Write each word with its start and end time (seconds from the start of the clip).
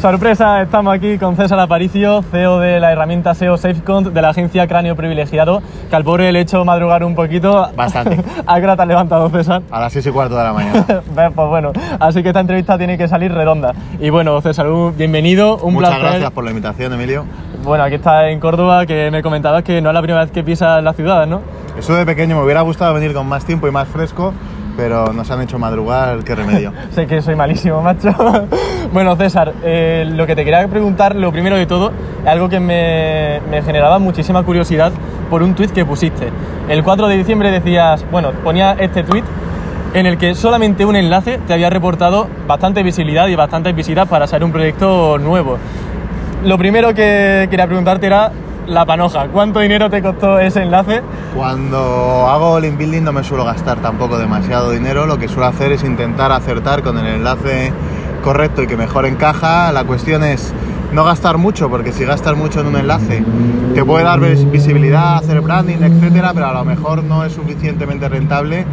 Sorpresa, 0.00 0.62
estamos 0.62 0.94
aquí 0.94 1.18
con 1.18 1.36
César 1.36 1.60
Aparicio, 1.60 2.22
CEO 2.22 2.58
de 2.58 2.80
la 2.80 2.90
herramienta 2.90 3.34
SEO 3.34 3.58
SafeCont 3.58 4.08
de 4.08 4.22
la 4.22 4.30
agencia 4.30 4.66
Cráneo 4.66 4.96
Privilegiado, 4.96 5.62
que 5.90 5.94
al 5.94 6.04
pobre 6.04 6.32
le 6.32 6.38
he 6.38 6.42
hecho 6.42 6.64
madrugar 6.64 7.04
un 7.04 7.14
poquito. 7.14 7.68
Bastante. 7.76 8.18
¿A 8.46 8.56
qué 8.56 8.64
hora 8.64 8.76
te 8.76 8.82
has 8.82 8.88
levantado, 8.88 9.28
César? 9.28 9.60
A 9.70 9.78
las 9.78 9.92
6 9.92 10.06
y 10.06 10.10
cuarto 10.10 10.36
de 10.36 10.44
la 10.44 10.52
mañana. 10.54 10.86
Pues 11.14 11.48
bueno, 11.48 11.72
así 11.98 12.22
que 12.22 12.28
esta 12.30 12.40
entrevista 12.40 12.78
tiene 12.78 12.96
que 12.96 13.08
salir 13.08 13.30
redonda. 13.30 13.74
Y 13.98 14.08
bueno, 14.08 14.40
César, 14.40 14.66
bienvenido, 14.96 15.58
un 15.58 15.74
Muchas 15.74 15.90
placer. 15.90 16.08
gracias 16.08 16.30
por 16.30 16.44
la 16.44 16.50
invitación, 16.50 16.94
Emilio. 16.94 17.26
Bueno, 17.62 17.84
aquí 17.84 17.96
estás 17.96 18.28
en 18.28 18.40
Córdoba, 18.40 18.86
que 18.86 19.10
me 19.10 19.22
comentabas 19.22 19.62
que 19.64 19.82
no 19.82 19.90
es 19.90 19.94
la 19.94 20.00
primera 20.00 20.22
vez 20.24 20.30
que 20.30 20.42
pisas 20.42 20.82
la 20.82 20.94
ciudad, 20.94 21.26
¿no? 21.26 21.42
Eso 21.78 21.94
de 21.94 22.06
pequeño 22.06 22.36
me 22.36 22.42
hubiera 22.42 22.62
gustado 22.62 22.94
venir 22.94 23.12
con 23.12 23.28
más 23.28 23.44
tiempo 23.44 23.68
y 23.68 23.70
más 23.70 23.86
fresco, 23.86 24.32
pero 24.76 25.12
nos 25.12 25.30
han 25.30 25.42
hecho 25.42 25.58
madrugar, 25.58 26.24
qué 26.24 26.34
remedio. 26.34 26.72
Sé 26.90 27.06
que 27.06 27.22
soy 27.22 27.36
malísimo, 27.36 27.82
macho. 27.82 28.14
bueno, 28.92 29.16
César, 29.16 29.52
eh, 29.62 30.04
lo 30.08 30.26
que 30.26 30.34
te 30.34 30.44
quería 30.44 30.66
preguntar, 30.68 31.16
lo 31.16 31.32
primero 31.32 31.56
de 31.56 31.66
todo, 31.66 31.92
algo 32.26 32.48
que 32.48 32.60
me, 32.60 33.40
me 33.50 33.62
generaba 33.62 33.98
muchísima 33.98 34.42
curiosidad 34.42 34.92
por 35.28 35.42
un 35.42 35.54
tuit 35.54 35.70
que 35.70 35.84
pusiste. 35.84 36.28
El 36.68 36.82
4 36.82 37.08
de 37.08 37.16
diciembre 37.16 37.50
decías, 37.50 38.04
bueno, 38.10 38.32
ponía 38.42 38.72
este 38.78 39.02
tuit 39.02 39.24
en 39.94 40.06
el 40.06 40.18
que 40.18 40.34
solamente 40.34 40.84
un 40.84 40.96
enlace 40.96 41.38
te 41.46 41.52
había 41.52 41.70
reportado 41.70 42.28
bastante 42.46 42.82
visibilidad 42.82 43.26
y 43.26 43.34
bastantes 43.34 43.74
visitas 43.74 44.08
para 44.08 44.26
ser 44.26 44.44
un 44.44 44.52
proyecto 44.52 45.18
nuevo. 45.18 45.58
Lo 46.44 46.56
primero 46.58 46.94
que 46.94 47.48
quería 47.50 47.66
preguntarte 47.66 48.06
era 48.06 48.30
la 48.70 48.86
panoja. 48.86 49.28
¿Cuánto 49.28 49.60
dinero 49.60 49.90
te 49.90 50.00
costó 50.02 50.38
ese 50.38 50.62
enlace? 50.62 51.02
Cuando 51.34 51.78
hago 52.28 52.58
link 52.60 52.78
building 52.78 53.02
no 53.02 53.12
me 53.12 53.24
suelo 53.24 53.44
gastar 53.44 53.78
tampoco 53.78 54.16
demasiado 54.18 54.70
dinero, 54.70 55.06
lo 55.06 55.18
que 55.18 55.28
suelo 55.28 55.46
hacer 55.46 55.72
es 55.72 55.82
intentar 55.84 56.32
acertar 56.32 56.82
con 56.82 56.96
el 56.98 57.06
enlace 57.06 57.72
correcto 58.22 58.62
y 58.62 58.66
que 58.66 58.76
mejor 58.76 59.06
encaja. 59.06 59.72
La 59.72 59.84
cuestión 59.84 60.22
es 60.24 60.52
no 60.92 61.04
gastar 61.04 61.38
mucho, 61.38 61.68
porque 61.68 61.92
si 61.92 62.04
gastas 62.04 62.36
mucho 62.36 62.60
en 62.60 62.66
un 62.68 62.76
enlace 62.76 63.22
te 63.74 63.84
puede 63.84 64.04
dar 64.04 64.20
vis- 64.20 64.50
visibilidad, 64.50 65.16
hacer 65.16 65.40
branding, 65.40 65.78
etcétera, 65.82 66.32
pero 66.34 66.46
a 66.46 66.52
lo 66.52 66.64
mejor 66.64 67.02
no 67.04 67.24
es 67.24 67.32
suficientemente 67.32 68.08
rentable 68.08 68.64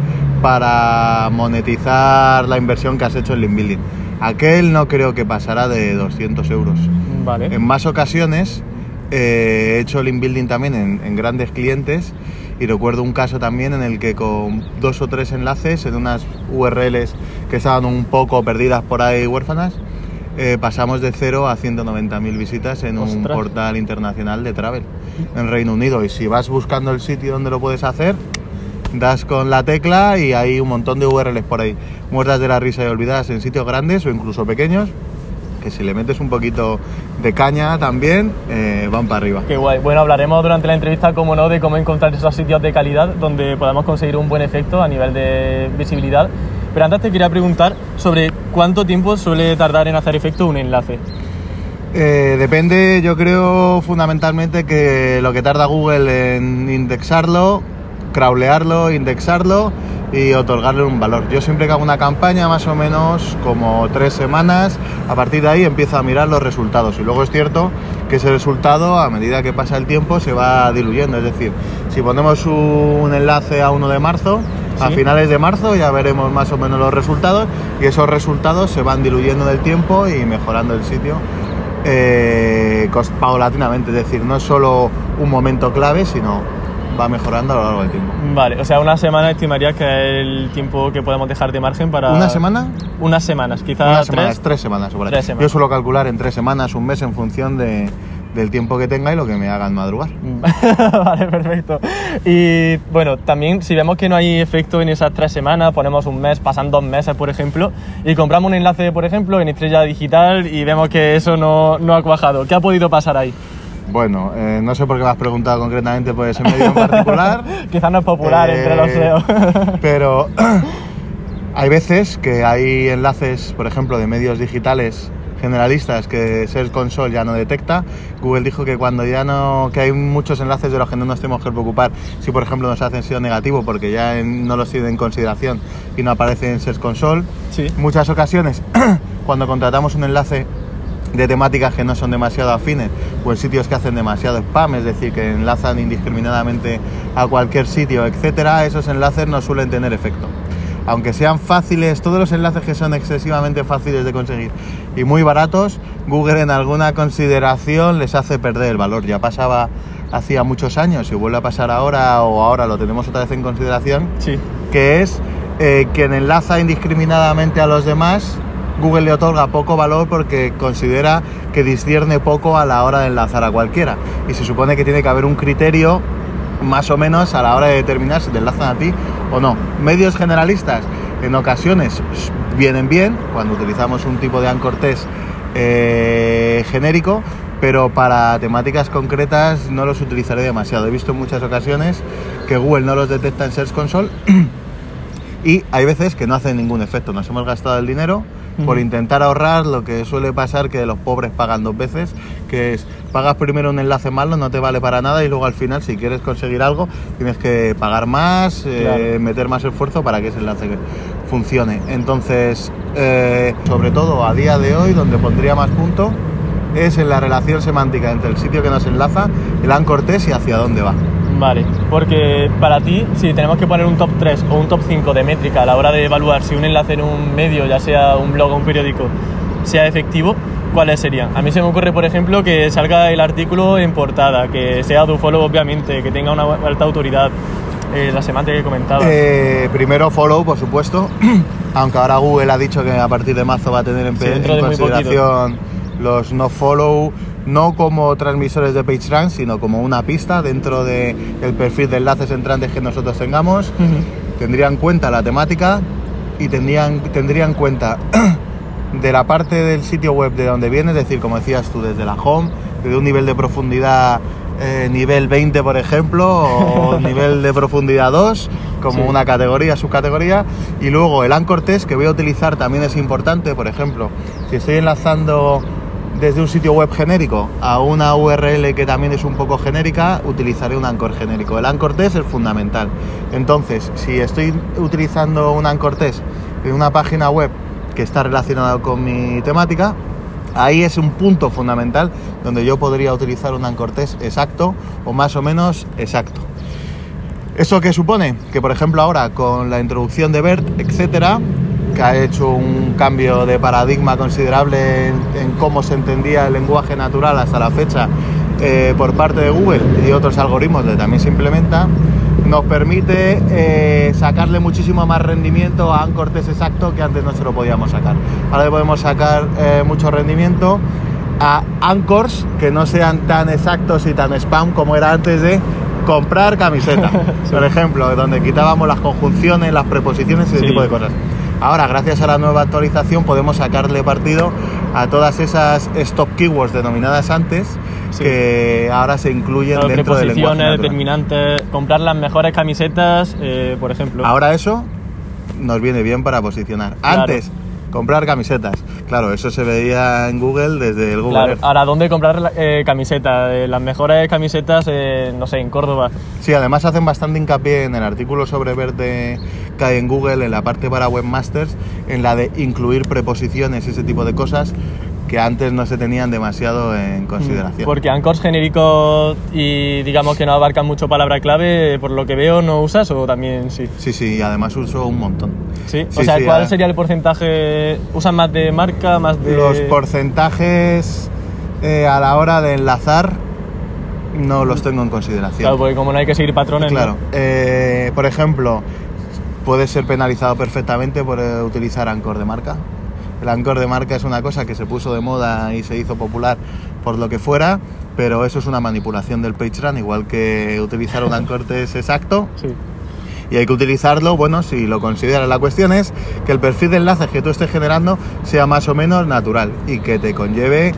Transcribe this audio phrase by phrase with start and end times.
[0.42, 3.78] para monetizar la inversión que has hecho en link building.
[4.20, 6.78] Aquel no creo que pasará de 200 euros.
[7.24, 7.46] Vale.
[7.54, 8.62] En más ocasiones
[9.10, 12.12] eh, he hecho link building también en, en grandes clientes
[12.60, 16.26] y recuerdo un caso también en el que con dos o tres enlaces en unas
[16.52, 17.14] URLs
[17.50, 19.74] que estaban un poco perdidas por ahí huérfanas,
[20.36, 24.82] eh, pasamos de 0 a 190.000 visitas en un portal internacional de travel
[25.36, 26.04] en Reino Unido.
[26.04, 28.14] Y si vas buscando el sitio donde lo puedes hacer,
[28.94, 31.76] das con la tecla y hay un montón de URLs por ahí,
[32.10, 34.88] muertas de la risa y olvidadas en sitios grandes o incluso pequeños,
[35.62, 36.78] que si le metes un poquito
[37.22, 39.42] de caña también, eh, van para arriba.
[39.46, 39.78] Qué guay.
[39.80, 43.56] Bueno, hablaremos durante la entrevista, como no, de cómo encontrar esos sitios de calidad donde
[43.56, 46.28] podamos conseguir un buen efecto a nivel de visibilidad.
[46.72, 50.98] Pero antes te quería preguntar sobre cuánto tiempo suele tardar en hacer efecto un enlace.
[51.94, 57.62] Eh, depende, yo creo fundamentalmente que lo que tarda Google en indexarlo,
[58.12, 59.72] crawlearlo, indexarlo
[60.12, 61.28] y otorgarle un valor.
[61.28, 64.78] Yo siempre que hago una campaña, más o menos como tres semanas,
[65.08, 66.98] a partir de ahí empiezo a mirar los resultados.
[66.98, 67.70] Y luego es cierto
[68.08, 71.18] que ese resultado, a medida que pasa el tiempo, se va diluyendo.
[71.18, 71.52] Es decir,
[71.90, 74.40] si ponemos un enlace a 1 de marzo,
[74.80, 77.48] a finales de marzo ya veremos más o menos los resultados
[77.80, 81.16] y esos resultados se van diluyendo en el tiempo y mejorando el sitio
[81.84, 82.88] eh,
[83.18, 86.42] paulatinamente, es decir, no es solo un momento clave, sino
[86.98, 88.12] va mejorando a lo largo del tiempo.
[88.34, 91.90] Vale, o sea, una semana estimarías que es el tiempo que podemos dejar de margen
[91.90, 92.12] para...
[92.12, 92.68] ¿Una semana?
[93.00, 94.16] Unas semanas, quizás Unas tres.
[94.16, 94.92] semanas, tres semanas.
[95.10, 95.42] Tres semanas.
[95.42, 97.88] Yo suelo calcular en tres semanas, un mes en función de-
[98.34, 100.10] del tiempo que tenga y lo que me hagan madrugar.
[101.04, 101.80] vale, perfecto.
[102.24, 106.20] Y bueno, también si vemos que no hay efecto en esas tres semanas, ponemos un
[106.20, 107.72] mes, pasan dos meses, por ejemplo,
[108.04, 111.94] y compramos un enlace, por ejemplo, en Estrella Digital y vemos que eso no, no
[111.94, 112.44] ha cuajado.
[112.46, 113.32] ¿Qué ha podido pasar ahí?
[113.90, 117.42] Bueno, eh, no sé por qué me has preguntado concretamente por ese medio en particular.
[117.72, 119.24] Quizás no es popular entre los Eh, SEO.
[119.80, 120.28] Pero
[121.54, 125.10] hay veces que hay enlaces, por ejemplo, de medios digitales
[125.40, 127.84] generalistas que Search Console ya no detecta.
[128.20, 131.20] Google dijo que cuando ya no, que hay muchos enlaces de los que no nos
[131.20, 134.68] tenemos que preocupar si por ejemplo nos hacen SEO negativo porque ya en- no los
[134.70, 135.60] tienen en consideración
[135.96, 137.22] y no aparece en Search Console.
[137.52, 137.68] Sí.
[137.78, 138.62] Muchas ocasiones
[139.26, 140.44] cuando contratamos un enlace
[141.12, 142.90] de temáticas que no son demasiado afines
[143.24, 146.80] o en sitios que hacen demasiado spam, es decir, que enlazan indiscriminadamente
[147.16, 150.28] a cualquier sitio, etcétera, esos enlaces no suelen tener efecto.
[150.86, 154.50] Aunque sean fáciles, todos los enlaces que son excesivamente fáciles de conseguir
[154.96, 159.04] y muy baratos, Google en alguna consideración les hace perder el valor.
[159.04, 159.68] Ya pasaba
[160.12, 163.42] hacía muchos años y vuelve a pasar ahora o ahora lo tenemos otra vez en
[163.42, 164.38] consideración, Sí.
[164.72, 165.20] que es
[165.58, 168.38] eh, quien enlaza indiscriminadamente a los demás,
[168.80, 171.22] Google le otorga poco valor porque considera
[171.52, 173.96] que discierne poco a la hora de enlazar a cualquiera.
[174.28, 176.00] Y se supone que tiene que haber un criterio
[176.62, 178.92] más o menos a la hora de determinar si te enlazan a ti
[179.32, 179.56] o no.
[179.82, 180.82] Medios generalistas
[181.22, 182.02] en ocasiones
[182.56, 185.06] vienen bien cuando utilizamos un tipo de anchor test
[185.54, 187.22] eh, genérico,
[187.60, 190.86] pero para temáticas concretas no los utilizaré demasiado.
[190.86, 192.02] He visto en muchas ocasiones
[192.46, 194.08] que Google no los detecta en Search Console
[195.44, 197.12] y hay veces que no hacen ningún efecto.
[197.12, 198.24] Nos hemos gastado el dinero
[198.64, 202.14] por intentar ahorrar lo que suele pasar que los pobres pagan dos veces,
[202.48, 205.54] que es pagas primero un enlace malo, no te vale para nada y luego al
[205.54, 210.28] final si quieres conseguir algo tienes que pagar más, eh, meter más esfuerzo para que
[210.28, 210.68] ese enlace
[211.28, 211.80] funcione.
[211.88, 216.12] Entonces, eh, sobre todo a día de hoy, donde pondría más punto
[216.74, 219.28] es en la relación semántica entre el sitio que nos enlaza,
[219.62, 220.94] el anchor test y hacia dónde va.
[221.38, 225.14] Vale, porque para ti, si tenemos que poner un top 3 o un top 5
[225.14, 228.16] de métrica a la hora de evaluar si un enlace en un medio, ya sea
[228.16, 229.04] un blog o un periódico,
[229.62, 230.34] sea efectivo,
[230.74, 231.36] ¿cuáles serían?
[231.36, 235.06] A mí se me ocurre, por ejemplo, que salga el artículo en portada, que sea
[235.06, 237.30] do follow, obviamente, que tenga una alta autoridad,
[237.94, 239.04] eh, la semántica que comentaba.
[239.06, 241.08] Eh, primero follow, por supuesto,
[241.74, 244.26] aunque ahora Google ha dicho que a partir de marzo va a tener en, Sí,
[244.26, 245.56] en de consideración
[246.00, 247.12] los no follow,
[247.48, 251.16] no como transmisores de PageRank, sino como una pista dentro del
[251.56, 253.70] perfil de enlaces entrantes que nosotros tengamos.
[253.78, 254.38] Ujú.
[254.38, 255.80] Tendrían en cuenta la temática
[256.38, 257.98] y tendrían, tendrían en cuenta
[259.02, 262.04] de la parte del sitio web de donde viene, es decir, como decías tú, desde
[262.04, 262.50] la home,
[262.84, 264.20] desde un nivel de profundidad
[264.60, 268.50] eh, nivel 20, por ejemplo, o nivel de profundidad 2,
[268.82, 269.08] como Sí.
[269.08, 270.44] una categoría, subcategoría,
[270.80, 274.10] y luego el anchor test que voy a utilizar también es importante, por ejemplo,
[274.50, 275.62] si estoy enlazando
[276.20, 280.76] desde un sitio web genérico a una URL que también es un poco genérica, utilizaré
[280.76, 281.58] un anchor genérico.
[281.58, 282.88] El anchor test es fundamental.
[283.32, 286.22] Entonces, si estoy utilizando un anchor test
[286.64, 287.50] en una página web
[287.94, 289.94] que está relacionada con mi temática,
[290.54, 292.10] ahí es un punto fundamental
[292.42, 294.74] donde yo podría utilizar un anchor test exacto
[295.04, 296.40] o más o menos exacto.
[297.56, 298.36] ¿Eso qué supone?
[298.52, 301.40] Que por ejemplo ahora con la introducción de BERT, etcétera,
[301.98, 306.94] que ha hecho un cambio de paradigma considerable en, en cómo se entendía el lenguaje
[306.94, 308.08] natural hasta la fecha
[308.60, 311.88] eh, por parte de Google y otros algoritmos que también se implementa,
[312.46, 317.42] nos permite eh, sacarle muchísimo más rendimiento a Anchor Test exacto que antes no se
[317.42, 318.14] lo podíamos sacar.
[318.52, 320.78] Ahora podemos sacar eh, mucho rendimiento
[321.40, 325.58] a anchors que no sean tan exactos y tan spam como era antes de
[326.06, 327.10] comprar camiseta,
[327.50, 330.68] por ejemplo, donde quitábamos las conjunciones, las preposiciones y ese Sí.
[330.68, 331.10] tipo de cosas.
[331.60, 334.52] Ahora, gracias a la nueva actualización, podemos sacarle partido
[334.94, 337.66] a todas esas stop keywords denominadas antes,
[338.10, 338.22] Sí.
[338.24, 340.76] que ahora se incluyen Claro, dentro del lenguaje natural.
[340.78, 344.24] determinantes, comprar las mejores camisetas, eh, por ejemplo.
[344.24, 344.84] Ahora eso
[345.60, 346.94] nos viene bien para posicionar.
[347.00, 347.20] Claro.
[347.22, 347.50] Antes,
[347.90, 348.82] comprar camisetas.
[349.08, 351.64] Claro, eso se veía en Google desde el Google Claro, Earth.
[351.64, 353.50] ahora, ¿dónde comprar eh, camisetas?
[353.52, 356.10] Eh, las mejores camisetas, eh, no sé, en Córdoba.
[356.40, 359.38] Sí, además hacen bastante hincapié en el artículo sobre verde
[359.84, 361.76] hay en Google, en la parte para webmasters,
[362.08, 364.74] en la de incluir preposiciones y ese tipo de cosas
[365.28, 367.84] que antes no se tenían demasiado en consideración.
[367.84, 372.62] Porque Anchors genéricos y digamos que no abarcan mucho palabra clave, por lo que veo,
[372.62, 373.88] ¿no usas o también sí?
[373.98, 375.50] Sí, sí, y además uso un montón.
[375.86, 377.98] Sí, Sí, o sea, sí, ¿cuál sería el porcentaje?
[378.14, 379.56] ¿Usan más de marca, más de...?
[379.56, 381.30] Los porcentajes
[381.82, 383.32] eh, a la hora de enlazar
[384.36, 385.60] no los tengo en consideración.
[385.60, 386.96] Claro, porque como no hay que seguir patrones, ¿no?
[386.96, 387.16] Claro.
[387.32, 388.82] Eh, por ejemplo,
[389.68, 392.76] puede ser penalizado perfectamente por eh, utilizar Anchor de marca.
[393.42, 396.16] El Anchor de marca es una cosa que se puso de moda y se hizo
[396.16, 396.56] popular
[397.04, 397.78] por lo que fuera,
[398.16, 402.68] pero eso es una manipulación del PageRank, igual que utilizar un Anchor test exacto Sí.
[403.50, 405.46] y hay que utilizarlo, bueno, si lo consideras.
[405.46, 406.14] La cuestión es
[406.46, 409.98] que el perfil de enlaces que tú estés generando sea más o menos natural y
[409.98, 410.94] que te conlleve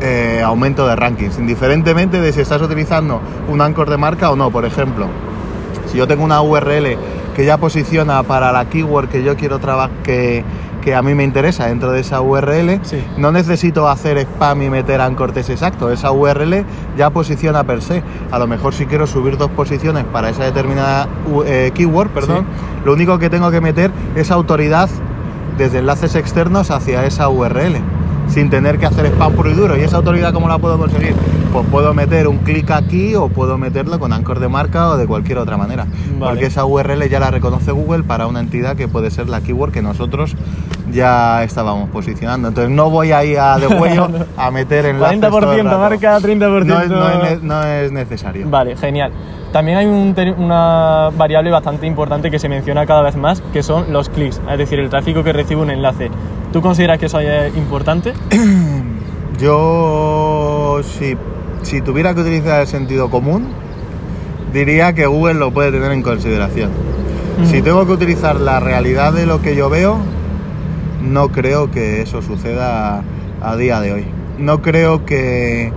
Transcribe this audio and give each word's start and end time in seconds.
eh, 0.00 0.40
aumento 0.42 0.88
de 0.88 0.96
rankings, 0.96 1.38
indiferentemente 1.38 2.22
de 2.22 2.32
si 2.32 2.40
estás 2.40 2.62
utilizando 2.62 3.20
un 3.50 3.60
anchor 3.60 3.90
de 3.90 3.98
marca 3.98 4.30
o 4.30 4.36
no. 4.36 4.50
Por 4.50 4.64
ejemplo, 4.64 5.08
si 5.92 5.98
yo 5.98 6.08
tengo 6.08 6.24
una 6.24 6.40
URL 6.40 6.96
que 7.34 7.44
ya 7.44 7.56
posiciona 7.58 8.22
para 8.22 8.52
la 8.52 8.64
keyword 8.66 9.08
que 9.08 9.22
yo 9.22 9.36
quiero 9.36 9.58
trabajar, 9.58 9.90
que, 10.02 10.44
que 10.82 10.94
a 10.94 11.02
mí 11.02 11.14
me 11.14 11.24
interesa 11.24 11.66
dentro 11.66 11.92
de 11.92 12.00
esa 12.00 12.20
URL, 12.20 12.80
Sí. 12.82 13.02
no 13.16 13.32
necesito 13.32 13.88
hacer 13.88 14.18
spam 14.18 14.62
y 14.62 14.70
meter 14.70 15.00
ancortes 15.00 15.48
exacto. 15.50 15.90
Esa 15.90 16.12
URL 16.12 16.64
ya 16.96 17.10
posiciona 17.10 17.64
per 17.64 17.80
se. 17.82 18.02
A 18.30 18.38
lo 18.38 18.46
mejor 18.46 18.74
si 18.74 18.86
quiero 18.86 19.06
subir 19.06 19.36
dos 19.38 19.50
posiciones 19.50 20.04
para 20.04 20.28
esa 20.28 20.44
determinada 20.44 21.08
eh, 21.46 21.70
keyword, 21.74 22.10
perdón, 22.10 22.44
lo 22.84 22.92
único 22.92 23.18
que 23.18 23.30
tengo 23.30 23.50
que 23.50 23.60
meter 23.60 23.90
es 24.14 24.30
autoridad 24.30 24.88
desde 25.58 25.78
enlaces 25.78 26.14
externos 26.16 26.70
hacia 26.70 27.06
esa 27.06 27.28
URL, 27.28 27.76
sin 28.28 28.50
tener 28.50 28.78
que 28.78 28.86
hacer 28.86 29.06
spam 29.06 29.32
puro 29.32 29.50
y 29.50 29.54
duro. 29.54 29.76
¿Y 29.76 29.80
esa 29.80 29.96
autoridad 29.96 30.32
cómo 30.32 30.48
la 30.48 30.58
puedo 30.58 30.78
conseguir? 30.78 31.14
Pues 31.52 31.66
puedo 31.70 31.94
meter 31.94 32.26
un 32.26 32.38
clic 32.38 32.70
aquí 32.70 33.14
o 33.14 33.28
puedo 33.28 33.58
meterlo 33.58 33.98
con 34.00 34.12
Anchor 34.12 34.40
de 34.40 34.48
marca 34.48 34.90
o 34.90 34.96
de 34.96 35.06
cualquier 35.06 35.38
otra 35.38 35.56
manera. 35.56 35.86
Vale. 36.18 36.32
Porque 36.32 36.46
esa 36.46 36.64
URL 36.64 37.08
ya 37.08 37.20
la 37.20 37.30
reconoce 37.30 37.70
Google 37.70 38.02
para 38.02 38.26
una 38.26 38.40
entidad 38.40 38.76
que 38.76 38.88
puede 38.88 39.10
ser 39.10 39.28
la 39.28 39.40
keyword 39.40 39.72
que 39.72 39.82
nosotros 39.82 40.34
ya 40.90 41.44
estábamos 41.44 41.90
posicionando. 41.90 42.48
Entonces 42.48 42.74
no 42.74 42.90
voy 42.90 43.12
ahí 43.12 43.36
a 43.36 43.56
de 43.58 43.68
cuello 43.68 44.08
a 44.36 44.50
meter 44.50 44.86
enlaces 44.86 45.20
40% 45.20 45.28
todo 45.28 45.38
el 45.48 45.64
rato. 45.64 45.78
marca, 45.78 46.18
30%... 46.18 46.64
No 46.64 46.80
es, 46.80 46.88
no 46.88 47.08
es 47.22 47.42
no 47.42 47.62
es 47.62 47.92
necesario. 47.92 48.48
Vale, 48.48 48.76
genial. 48.76 49.12
También 49.54 49.78
hay 49.78 49.86
un 49.86 50.14
una 50.36 51.10
variable 51.16 51.48
bastante 51.52 51.86
importante 51.86 52.28
que 52.28 52.40
se 52.40 52.48
menciona 52.48 52.86
cada 52.86 53.02
vez 53.02 53.14
más, 53.14 53.40
que 53.52 53.62
son 53.62 53.92
los 53.92 54.08
clics, 54.08 54.40
es 54.50 54.58
decir, 54.58 54.80
el 54.80 54.90
tráfico 54.90 55.22
que 55.22 55.32
recibe 55.32 55.60
un 55.60 55.70
enlace. 55.70 56.10
¿Tú 56.54 56.62
consideras 56.62 57.00
que 57.00 57.06
eso 57.06 57.18
es 57.18 57.56
importante? 57.56 58.12
Yo, 59.40 60.80
si, 60.84 61.16
si 61.62 61.80
tuviera 61.80 62.14
que 62.14 62.20
utilizar 62.20 62.60
el 62.60 62.68
sentido 62.68 63.10
común, 63.10 63.48
diría 64.52 64.92
que 64.92 65.06
Google 65.06 65.34
lo 65.34 65.50
puede 65.50 65.72
tener 65.72 65.90
en 65.90 66.02
consideración. 66.02 66.70
Si 67.42 67.56
Ujú. 67.56 67.64
tengo 67.64 67.86
que 67.86 67.92
utilizar 67.94 68.38
la 68.38 68.60
realidad 68.60 69.12
de 69.12 69.26
lo 69.26 69.42
que 69.42 69.56
yo 69.56 69.68
veo, 69.68 69.98
no 71.02 71.30
creo 71.30 71.72
que 71.72 72.02
eso 72.02 72.22
suceda 72.22 73.02
a 73.42 73.56
día 73.56 73.80
de 73.80 73.92
hoy. 73.92 74.04
No 74.38 74.62
creo 74.62 75.04
que, 75.04 75.72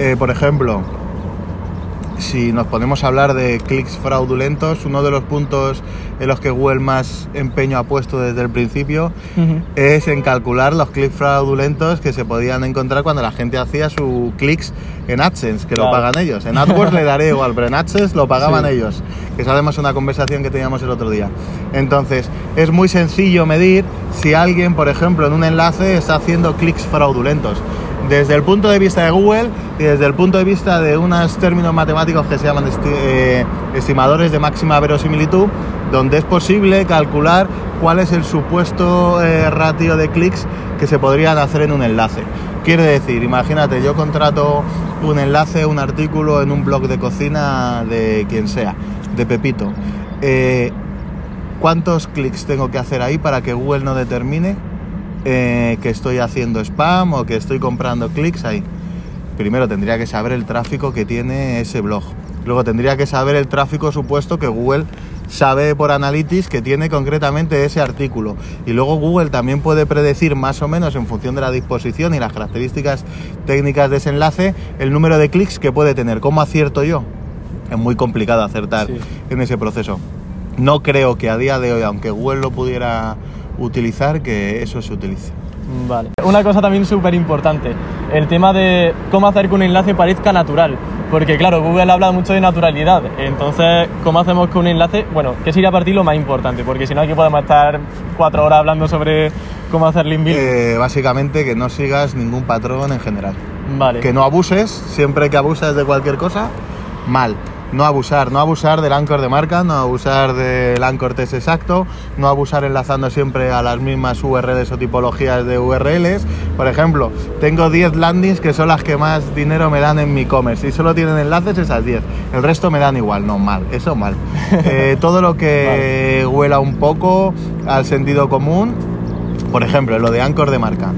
eh, 0.00 0.16
por 0.18 0.32
ejemplo, 0.32 0.82
si 2.20 2.52
nos 2.52 2.66
ponemos 2.66 3.02
a 3.04 3.08
hablar 3.08 3.34
de 3.34 3.58
clics 3.58 3.96
fraudulentos, 4.02 4.84
uno 4.84 5.02
de 5.02 5.10
los 5.10 5.24
puntos 5.24 5.82
en 6.20 6.28
los 6.28 6.38
que 6.40 6.50
Google 6.50 6.80
más 6.80 7.28
empeño 7.34 7.78
ha 7.78 7.84
puesto 7.84 8.20
desde 8.20 8.42
el 8.42 8.50
principio 8.50 9.12
es 9.74 10.06
en 10.06 10.22
calcular 10.22 10.74
los 10.74 10.90
clics 10.90 11.14
fraudulentos 11.14 12.00
que 12.00 12.12
se 12.12 12.24
podían 12.24 12.62
encontrar 12.64 13.02
cuando 13.02 13.22
la 13.22 13.32
gente 13.32 13.58
hacía 13.58 13.88
sus 13.88 14.32
clics 14.36 14.72
en 15.08 15.20
AdSense, 15.20 15.66
que 15.66 15.76
lo 15.76 15.90
pagan 15.90 16.18
ellos. 16.18 16.44
En 16.46 16.58
AdWords 16.58 16.92
le 16.92 17.04
daré 17.04 17.28
igual, 17.28 17.52
pero 17.54 17.66
en 17.66 17.74
AdSense 17.74 18.14
lo 18.14 18.28
pagaban 18.28 18.64
Sí. 18.64 18.72
ellos, 18.72 19.02
que 19.36 19.42
es 19.42 19.48
además 19.48 19.78
una 19.78 19.94
conversación 19.94 20.42
que 20.42 20.50
teníamos 20.50 20.82
el 20.82 20.90
otro 20.90 21.10
día. 21.10 21.30
Entonces, 21.72 22.28
es 22.56 22.70
muy 22.70 22.88
sencillo 22.88 23.46
medir 23.46 23.84
si 24.12 24.34
alguien, 24.34 24.74
por 24.74 24.88
ejemplo, 24.88 25.26
en 25.26 25.32
un 25.32 25.44
enlace 25.44 25.96
está 25.96 26.16
haciendo 26.16 26.54
clics 26.56 26.82
fraudulentos. 26.86 27.62
Desde 28.10 28.34
el 28.34 28.42
punto 28.42 28.68
de 28.68 28.80
vista 28.80 29.04
de 29.04 29.12
Google 29.12 29.50
y 29.78 29.84
desde 29.84 30.04
el 30.04 30.14
punto 30.14 30.36
de 30.36 30.42
vista 30.42 30.80
de 30.80 30.96
unos 30.96 31.36
términos 31.36 31.72
matemáticos 31.72 32.26
que 32.26 32.38
se 32.38 32.44
llaman 32.44 32.64
eh, 32.84 33.44
estimadores 33.72 34.32
de 34.32 34.40
máxima 34.40 34.80
verosimilitud, 34.80 35.46
donde 35.92 36.18
es 36.18 36.24
posible 36.24 36.84
calcular 36.86 37.46
cuál 37.80 38.00
es 38.00 38.10
el 38.10 38.24
supuesto 38.24 39.22
eh, 39.22 39.48
ratio 39.48 39.96
de 39.96 40.08
clics 40.08 40.44
que 40.80 40.88
se 40.88 40.98
podrían 40.98 41.38
hacer 41.38 41.62
en 41.62 41.70
un 41.70 41.84
enlace. 41.84 42.24
Quiere 42.64 42.82
decir, 42.82 43.22
imagínate, 43.22 43.80
yo 43.80 43.94
contrato 43.94 44.64
un 45.04 45.20
enlace, 45.20 45.64
un 45.64 45.78
artículo 45.78 46.42
en 46.42 46.50
un 46.50 46.64
blog 46.64 46.88
de 46.88 46.98
cocina 46.98 47.84
de 47.88 48.26
quien 48.28 48.48
sea, 48.48 48.74
de 49.14 49.24
Pepito. 49.24 49.72
Eh, 50.20 50.72
¿Cuántos 51.60 52.08
clics 52.08 52.44
tengo 52.44 52.72
que 52.72 52.78
hacer 52.78 53.02
ahí 53.02 53.18
para 53.18 53.40
que 53.40 53.52
Google 53.52 53.84
no 53.84 53.94
determine 53.94 54.56
eh, 55.24 55.78
que 55.82 55.90
estoy 55.90 56.18
haciendo 56.18 56.60
spam 56.60 57.12
o 57.14 57.24
que 57.26 57.36
estoy 57.36 57.58
comprando 57.58 58.08
clics 58.08 58.44
ahí? 58.44 58.62
Primero 59.36 59.68
tendría 59.68 59.98
que 59.98 60.06
saber 60.06 60.32
el 60.32 60.44
tráfico 60.44 60.92
que 60.92 61.04
tiene 61.04 61.60
ese 61.60 61.80
blog. 61.80 62.02
Luego 62.44 62.64
tendría 62.64 62.96
que 62.96 63.06
saber 63.06 63.36
el 63.36 63.48
tráfico 63.48 63.92
supuesto 63.92 64.38
que 64.38 64.46
Google 64.48 64.84
sabe 65.28 65.74
por 65.76 65.92
Analytics 65.92 66.48
que 66.48 66.60
tiene 66.62 66.88
concretamente 66.90 67.64
ese 67.64 67.80
artículo. 67.80 68.36
Y 68.66 68.72
luego 68.72 68.96
Google 68.96 69.30
también 69.30 69.60
puede 69.60 69.86
predecir 69.86 70.34
más 70.36 70.60
o 70.62 70.68
menos 70.68 70.94
en 70.96 71.06
función 71.06 71.34
de 71.34 71.42
la 71.42 71.50
disposición 71.50 72.14
y 72.14 72.18
las 72.18 72.32
características 72.32 73.04
técnicas 73.46 73.90
de 73.90 73.98
ese 73.98 74.10
enlace 74.10 74.54
el 74.78 74.92
número 74.92 75.18
de 75.18 75.28
clics 75.30 75.58
que 75.58 75.70
puede 75.70 75.94
tener. 75.94 76.20
¿Cómo 76.20 76.40
acierto 76.40 76.82
yo? 76.82 77.04
Es 77.70 77.78
muy 77.78 77.94
complicado 77.94 78.42
acertar 78.42 78.88
Sí. 78.88 78.98
en 79.30 79.40
ese 79.40 79.56
proceso. 79.56 80.00
No 80.56 80.82
creo 80.82 81.16
que 81.16 81.30
a 81.30 81.36
día 81.36 81.58
de 81.60 81.72
hoy, 81.72 81.82
aunque 81.82 82.10
Google 82.10 82.40
lo 82.40 82.50
pudiera 82.50 83.16
utilizar, 83.58 84.22
que 84.22 84.62
eso 84.62 84.80
se 84.82 84.92
utilice. 84.92 85.32
Vale. 85.88 86.10
Una 86.24 86.42
cosa 86.42 86.60
también 86.60 86.84
súper 86.84 87.14
importante, 87.14 87.72
el 88.12 88.26
tema 88.26 88.52
de 88.52 88.92
cómo 89.10 89.28
hacer 89.28 89.48
que 89.48 89.54
un 89.54 89.62
enlace 89.62 89.94
parezca 89.94 90.32
natural. 90.32 90.76
Porque 91.10 91.36
claro, 91.36 91.60
Google 91.60 91.90
habla 91.90 92.12
mucho 92.12 92.32
de 92.32 92.40
naturalidad. 92.40 93.02
Entonces, 93.18 93.88
¿cómo 94.04 94.20
hacemos 94.20 94.48
que 94.48 94.58
un 94.58 94.68
enlace... 94.68 95.04
Bueno, 95.12 95.34
¿qué 95.44 95.52
sería 95.52 95.72
para 95.72 95.84
ti 95.84 95.92
lo 95.92 96.04
más 96.04 96.14
importante? 96.14 96.62
Porque 96.62 96.86
si 96.86 96.94
no, 96.94 97.00
aquí 97.00 97.14
podemos 97.14 97.40
estar 97.40 97.80
cuatro 98.16 98.44
horas 98.44 98.60
hablando 98.60 98.86
sobre 98.86 99.32
cómo 99.72 99.88
hacer 99.88 100.06
link 100.06 100.22
building. 100.22 100.40
Eh, 100.40 100.76
básicamente 100.78 101.44
que 101.44 101.56
no 101.56 101.68
sigas 101.68 102.14
ningún 102.14 102.44
patrón 102.44 102.92
en 102.92 103.00
general. 103.00 103.34
vale. 103.76 103.98
Que 103.98 104.12
no 104.12 104.22
abuses, 104.22 104.70
siempre 104.70 105.30
que 105.30 105.36
abusas 105.36 105.74
de 105.74 105.84
cualquier 105.84 106.16
cosa, 106.16 106.48
mal. 107.08 107.34
No 107.72 107.84
abusar, 107.84 108.32
no 108.32 108.40
abusar 108.40 108.80
del 108.80 108.92
anchor 108.92 109.20
de 109.20 109.28
marca, 109.28 109.62
no 109.62 109.74
abusar 109.74 110.32
del 110.34 110.82
anchor 110.82 111.14
test 111.14 111.34
exacto, 111.34 111.86
no 112.16 112.26
abusar 112.26 112.64
enlazando 112.64 113.10
siempre 113.10 113.52
a 113.52 113.62
las 113.62 113.78
mismas 113.78 114.24
URLs 114.24 114.72
o 114.72 114.76
tipologías 114.78 115.46
de 115.46 115.56
URLs. 115.58 116.26
Por 116.56 116.66
ejemplo, 116.66 117.12
tengo 117.40 117.70
10 117.70 117.94
landings 117.94 118.40
que 118.40 118.52
son 118.52 118.66
las 118.68 118.82
que 118.82 118.96
más 118.96 119.36
dinero 119.36 119.70
me 119.70 119.78
dan 119.78 120.00
en 120.00 120.12
mi 120.12 120.22
e-commerce 120.22 120.66
y 120.66 120.72
solo 120.72 120.96
tienen 120.96 121.16
enlaces 121.18 121.58
esas 121.58 121.84
10. 121.84 122.02
El 122.34 122.42
resto 122.42 122.72
me 122.72 122.80
dan 122.80 122.96
igual, 122.96 123.24
no 123.24 123.38
mal, 123.38 123.62
eso 123.70 123.94
mal. 123.94 124.14
Eh, 124.64 124.96
todo 125.00 125.22
lo 125.22 125.36
que 125.36 126.26
huela 126.30 126.58
un 126.58 126.76
poco 126.76 127.32
al 127.68 127.84
sentido 127.84 128.28
común, 128.28 128.74
por 129.52 129.62
ejemplo, 129.62 129.98
lo 130.00 130.10
de 130.10 130.20
anchor 130.20 130.50
de 130.50 130.58
marca. 130.58 130.92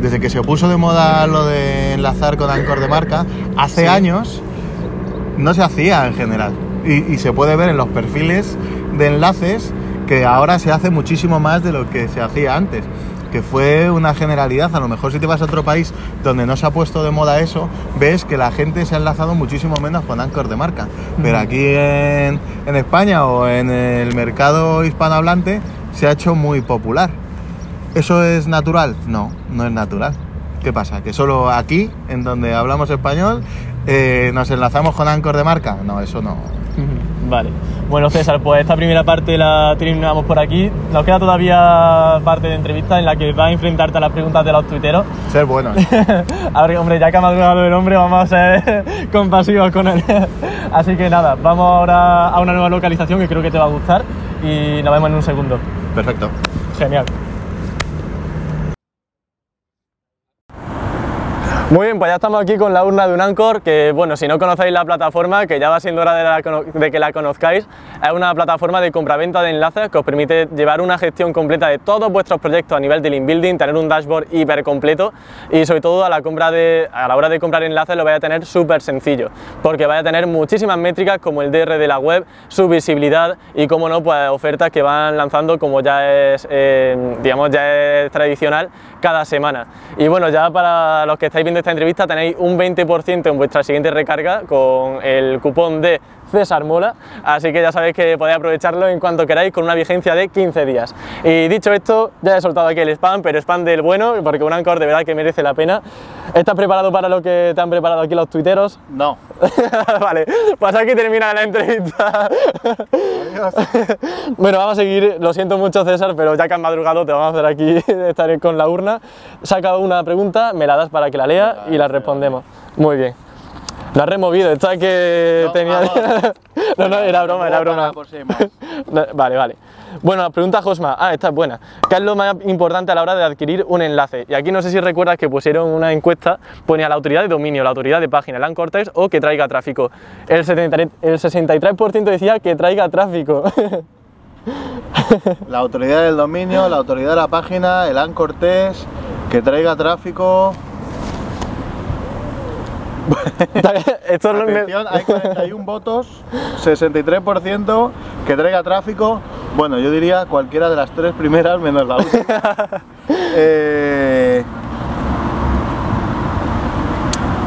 Desde 0.00 0.20
que 0.20 0.30
se 0.30 0.40
puso 0.42 0.68
de 0.68 0.76
moda 0.78 1.26
lo 1.26 1.44
de 1.46 1.92
enlazar 1.94 2.36
con 2.38 2.50
anchor 2.50 2.80
de 2.80 2.88
marca, 2.88 3.26
hace 3.56 3.82
Sí. 3.82 3.86
años 3.86 4.42
no 5.38 5.54
se 5.54 5.62
hacía 5.62 6.06
en 6.06 6.14
general. 6.14 6.52
Y, 6.84 7.12
y 7.12 7.18
se 7.18 7.32
puede 7.32 7.56
ver 7.56 7.68
en 7.70 7.76
los 7.76 7.88
perfiles 7.88 8.56
de 8.98 9.06
enlaces 9.08 9.72
que 10.06 10.24
ahora 10.24 10.58
se 10.58 10.70
hace 10.70 10.90
muchísimo 10.90 11.40
más 11.40 11.62
de 11.62 11.72
lo 11.72 11.88
que 11.88 12.08
se 12.08 12.20
hacía 12.20 12.56
antes. 12.56 12.84
Que 13.32 13.42
fue 13.42 13.90
una 13.90 14.14
generalidad. 14.14 14.74
A 14.76 14.80
lo 14.80 14.86
mejor 14.86 15.10
si 15.10 15.18
te 15.18 15.26
vas 15.26 15.40
a 15.40 15.46
otro 15.46 15.64
país 15.64 15.92
donde 16.22 16.46
no 16.46 16.56
se 16.56 16.66
ha 16.66 16.70
puesto 16.70 17.02
de 17.02 17.10
moda 17.10 17.40
eso, 17.40 17.68
ves 17.98 18.24
que 18.24 18.36
la 18.36 18.52
gente 18.52 18.86
se 18.86 18.94
ha 18.94 18.98
enlazado 18.98 19.34
muchísimo 19.34 19.74
menos 19.82 20.04
con 20.04 20.20
Anchor 20.20 20.46
de 20.46 20.54
marca. 20.54 20.86
Pero 21.20 21.38
aquí 21.38 21.64
en, 21.66 22.38
en 22.66 22.76
España 22.76 23.24
o 23.24 23.48
en 23.48 23.70
el 23.70 24.14
mercado 24.14 24.84
hispanohablante 24.84 25.60
se 25.94 26.06
ha 26.06 26.12
hecho 26.12 26.36
muy 26.36 26.60
popular. 26.60 27.10
¿Eso 27.96 28.24
es 28.24 28.46
natural? 28.46 28.94
No, 29.08 29.32
no 29.50 29.66
es 29.66 29.72
natural. 29.72 30.14
¿Qué 30.62 30.72
pasa? 30.72 31.02
¿Que 31.02 31.12
solo 31.12 31.50
aquí, 31.50 31.90
en 32.08 32.22
donde 32.24 32.54
hablamos 32.54 32.88
español, 32.88 33.42
eh, 33.86 34.30
nos 34.34 34.50
enlazamos 34.50 34.94
con 34.94 35.08
Anchor 35.08 35.36
de 35.36 35.44
marca? 35.44 35.76
No, 35.84 36.00
eso 36.00 36.22
no. 36.22 36.36
Vale. 37.28 37.50
Bueno, 37.88 38.10
César, 38.10 38.40
pues 38.40 38.62
esta 38.62 38.76
primera 38.76 39.04
parte 39.04 39.36
la 39.38 39.74
terminamos 39.78 40.24
por 40.24 40.38
aquí. 40.38 40.70
Nos 40.92 41.04
queda 41.04 41.18
todavía 41.18 42.20
parte 42.24 42.48
de 42.48 42.54
entrevista 42.54 42.98
en 42.98 43.04
la 43.04 43.16
que 43.16 43.32
vas 43.32 43.48
a 43.48 43.52
enfrentarte 43.52 43.98
a 43.98 44.00
las 44.00 44.12
preguntas 44.12 44.44
de 44.44 44.52
los 44.52 44.66
tuiteros. 44.66 45.04
Ser 45.30 45.44
bueno. 45.44 45.72
A 46.54 46.66
ver, 46.66 46.76
hombre, 46.78 46.98
ya 46.98 47.10
que 47.10 47.16
ha 47.16 47.20
madurado 47.20 47.64
el 47.64 47.72
hombre, 47.72 47.96
vamos 47.96 48.22
a 48.22 48.26
ser 48.26 49.08
compasivos 49.12 49.70
con 49.70 49.88
él. 49.88 50.02
Así 50.72 50.96
que 50.96 51.08
nada, 51.08 51.34
vamos 51.34 51.64
ahora 51.64 52.28
a 52.28 52.40
una 52.40 52.52
nueva 52.52 52.68
localización 52.68 53.20
que 53.20 53.28
creo 53.28 53.42
que 53.42 53.50
te 53.50 53.58
va 53.58 53.64
a 53.64 53.68
gustar 53.68 54.02
y 54.42 54.82
nos 54.82 54.92
vemos 54.92 55.10
en 55.10 55.16
un 55.16 55.22
segundo. 55.22 55.58
Perfecto. 55.94 56.30
Genial. 56.78 57.04
Muy 61.70 61.86
bien, 61.86 61.98
pues 61.98 62.10
ya 62.10 62.16
estamos 62.16 62.42
aquí 62.42 62.58
con 62.58 62.74
la 62.74 62.84
urna 62.84 63.08
de 63.08 63.14
un 63.14 63.22
Anchor, 63.22 63.62
que 63.62 63.90
bueno, 63.94 64.18
si 64.18 64.28
no 64.28 64.38
conocéis 64.38 64.70
la 64.70 64.84
plataforma, 64.84 65.46
que 65.46 65.58
ya 65.58 65.70
va 65.70 65.80
siendo 65.80 66.02
hora 66.02 66.42
de, 66.74 66.90
que 66.90 66.98
la 66.98 67.10
conozcáis, 67.10 67.66
es 68.04 68.12
una 68.12 68.34
plataforma 68.34 68.82
de 68.82 68.92
compraventa 68.92 69.40
de 69.40 69.48
enlaces 69.48 69.88
que 69.88 69.96
os 69.96 70.04
permite 70.04 70.46
llevar 70.54 70.82
una 70.82 70.98
gestión 70.98 71.32
completa 71.32 71.68
de 71.68 71.78
todos 71.78 72.12
vuestros 72.12 72.38
proyectos 72.38 72.76
a 72.76 72.80
nivel 72.80 73.00
de 73.00 73.08
link 73.08 73.24
building, 73.24 73.56
tener 73.56 73.74
un 73.76 73.88
dashboard 73.88 74.26
hiper 74.30 74.62
completo 74.62 75.14
y 75.50 75.64
sobre 75.64 75.80
todo 75.80 76.04
a 76.04 76.10
la, 76.10 76.20
compra 76.20 76.50
de, 76.50 76.86
a 76.92 77.08
la 77.08 77.16
hora 77.16 77.30
de 77.30 77.40
comprar 77.40 77.62
enlaces 77.62 77.96
lo 77.96 78.04
vais 78.04 78.18
a 78.18 78.20
tener 78.20 78.44
súper 78.44 78.82
sencillo, 78.82 79.30
porque 79.62 79.86
vais 79.86 80.02
a 80.02 80.04
tener 80.04 80.26
muchísimas 80.26 80.76
métricas 80.76 81.18
como 81.18 81.40
el 81.40 81.50
DR 81.50 81.78
de 81.78 81.88
la 81.88 81.98
web, 81.98 82.26
su 82.48 82.68
visibilidad 82.68 83.38
y 83.54 83.66
como 83.68 83.88
no, 83.88 84.02
pues 84.02 84.28
ofertas 84.28 84.70
que 84.70 84.82
van 84.82 85.16
lanzando 85.16 85.58
como 85.58 85.80
ya 85.80 86.12
es, 86.12 86.46
eh, 86.50 87.16
digamos, 87.22 87.48
ya 87.48 88.02
es 88.02 88.12
tradicional 88.12 88.68
cada 89.04 89.26
semana. 89.26 89.66
Y 89.98 90.08
bueno, 90.08 90.30
ya 90.30 90.48
para 90.48 91.04
los 91.04 91.18
que 91.18 91.26
estáis 91.26 91.44
viendo 91.44 91.58
esta 91.58 91.70
entrevista 91.70 92.06
tenéis 92.06 92.36
un 92.38 92.58
20% 92.58 93.26
en 93.26 93.36
vuestra 93.36 93.62
siguiente 93.62 93.90
recarga 93.90 94.44
con 94.48 95.04
el 95.04 95.40
cupón 95.40 95.82
de 95.82 96.00
César 96.34 96.64
Mola, 96.64 96.94
así 97.24 97.52
que 97.52 97.62
ya 97.62 97.72
sabéis 97.72 97.94
que 97.94 98.18
podéis 98.18 98.36
aprovecharlo 98.36 98.88
en 98.88 99.00
cuanto 99.00 99.26
queráis 99.26 99.52
con 99.52 99.64
una 99.64 99.74
vigencia 99.74 100.14
de 100.14 100.28
15 100.28 100.66
días. 100.66 100.94
Y 101.22 101.48
dicho 101.48 101.72
esto, 101.72 102.10
ya 102.22 102.36
he 102.36 102.40
soltado 102.40 102.68
aquí 102.68 102.80
el 102.80 102.90
spam, 102.90 103.22
pero 103.22 103.38
spam 103.38 103.64
del 103.64 103.82
bueno, 103.82 104.14
porque 104.22 104.42
un 104.42 104.52
Anchor 104.52 104.78
de 104.78 104.86
verdad 104.86 105.04
que 105.04 105.14
merece 105.14 105.42
la 105.42 105.54
pena. 105.54 105.82
¿Estás 106.34 106.54
preparado 106.54 106.90
para 106.90 107.08
lo 107.08 107.22
que 107.22 107.52
te 107.54 107.60
han 107.60 107.70
preparado 107.70 108.00
aquí 108.00 108.14
los 108.14 108.28
tuiteros? 108.28 108.78
No. 108.88 109.16
vale, 110.00 110.26
pues 110.58 110.74
aquí 110.74 110.94
termina 110.94 111.32
la 111.32 111.42
entrevista. 111.42 112.28
bueno, 114.36 114.58
vamos 114.58 114.72
a 114.72 114.76
seguir. 114.76 115.16
Lo 115.20 115.32
siento 115.32 115.58
mucho, 115.58 115.84
César, 115.84 116.14
pero 116.16 116.34
ya 116.34 116.48
que 116.48 116.54
has 116.54 116.60
madrugado, 116.60 117.04
te 117.06 117.12
vamos 117.12 117.28
a 117.28 117.30
hacer 117.30 117.46
aquí 117.46 117.92
estar 118.08 118.38
con 118.40 118.58
la 118.58 118.68
urna. 118.68 119.00
Saca 119.42 119.76
una 119.76 120.02
pregunta, 120.02 120.52
me 120.52 120.66
la 120.66 120.76
das 120.76 120.88
para 120.88 121.10
que 121.10 121.18
la 121.18 121.26
lea 121.26 121.66
y 121.70 121.76
la 121.76 121.88
respondemos. 121.88 122.44
Muy 122.76 122.96
bien. 122.96 123.23
Lo 123.94 124.02
has 124.02 124.08
removido, 124.08 124.50
esta 124.50 124.76
que 124.76 125.44
No, 125.46 125.52
tenía. 125.52 125.80
no, 126.78 126.88
no, 126.88 126.98
era 126.98 127.22
broma, 127.24 127.46
era 127.46 127.60
broma. 127.60 127.92
Vale, 129.14 129.36
vale. 129.36 129.56
Bueno, 130.02 130.28
pregunta 130.32 130.60
Josma. 130.60 130.96
Ah, 130.98 131.14
esta 131.14 131.28
es 131.28 131.34
buena. 131.34 131.60
¿Qué 131.88 131.94
es 131.96 132.00
lo 132.00 132.16
más 132.16 132.34
importante 132.44 132.90
a 132.90 132.94
la 132.96 133.02
hora 133.02 133.14
de 133.14 133.22
adquirir 133.22 133.64
un 133.68 133.82
enlace? 133.82 134.26
Y 134.28 134.34
aquí 134.34 134.50
no 134.50 134.60
sé 134.60 134.70
si 134.70 134.80
recuerdas 134.80 135.16
que 135.16 135.28
pusieron 135.28 135.68
una 135.68 135.92
encuesta, 135.92 136.40
ponía 136.66 136.88
la 136.88 136.96
autoridad 136.96 137.22
de 137.22 137.28
dominio, 137.28 137.62
la 137.62 137.70
autoridad 137.70 138.00
de 138.00 138.08
página, 138.08 138.38
el 138.38 138.44
anchor 138.44 138.70
text 138.70 138.90
o 138.94 139.08
que 139.08 139.20
traiga 139.20 139.46
tráfico. 139.46 139.90
El, 140.26 140.44
73, 140.44 140.88
el 141.02 141.14
63% 141.14 142.04
decía 142.04 142.40
que 142.40 142.56
traiga 142.56 142.88
tráfico. 142.88 143.44
La 145.48 145.58
autoridad 145.58 146.02
del 146.02 146.16
dominio, 146.16 146.68
la 146.68 146.76
autoridad 146.76 147.10
de 147.10 147.16
la 147.16 147.28
página, 147.28 147.88
el 147.88 147.96
Anchor 147.98 148.34
Test, 148.34 148.86
que 149.30 149.42
traiga 149.42 149.76
tráfico. 149.76 150.52
Esto 154.08 154.30
Atención, 154.30 154.86
hay 154.88 155.04
41 155.04 155.64
votos, 155.64 156.06
63% 156.62 157.90
que 158.26 158.36
traiga 158.36 158.62
tráfico. 158.62 159.20
Bueno, 159.56 159.78
yo 159.78 159.90
diría 159.90 160.24
cualquiera 160.26 160.68
de 160.70 160.76
las 160.76 160.90
tres 160.92 161.12
primeras 161.12 161.60
menos 161.60 161.86
la 161.86 161.96
última. 161.96 162.24
Eh, 163.36 164.42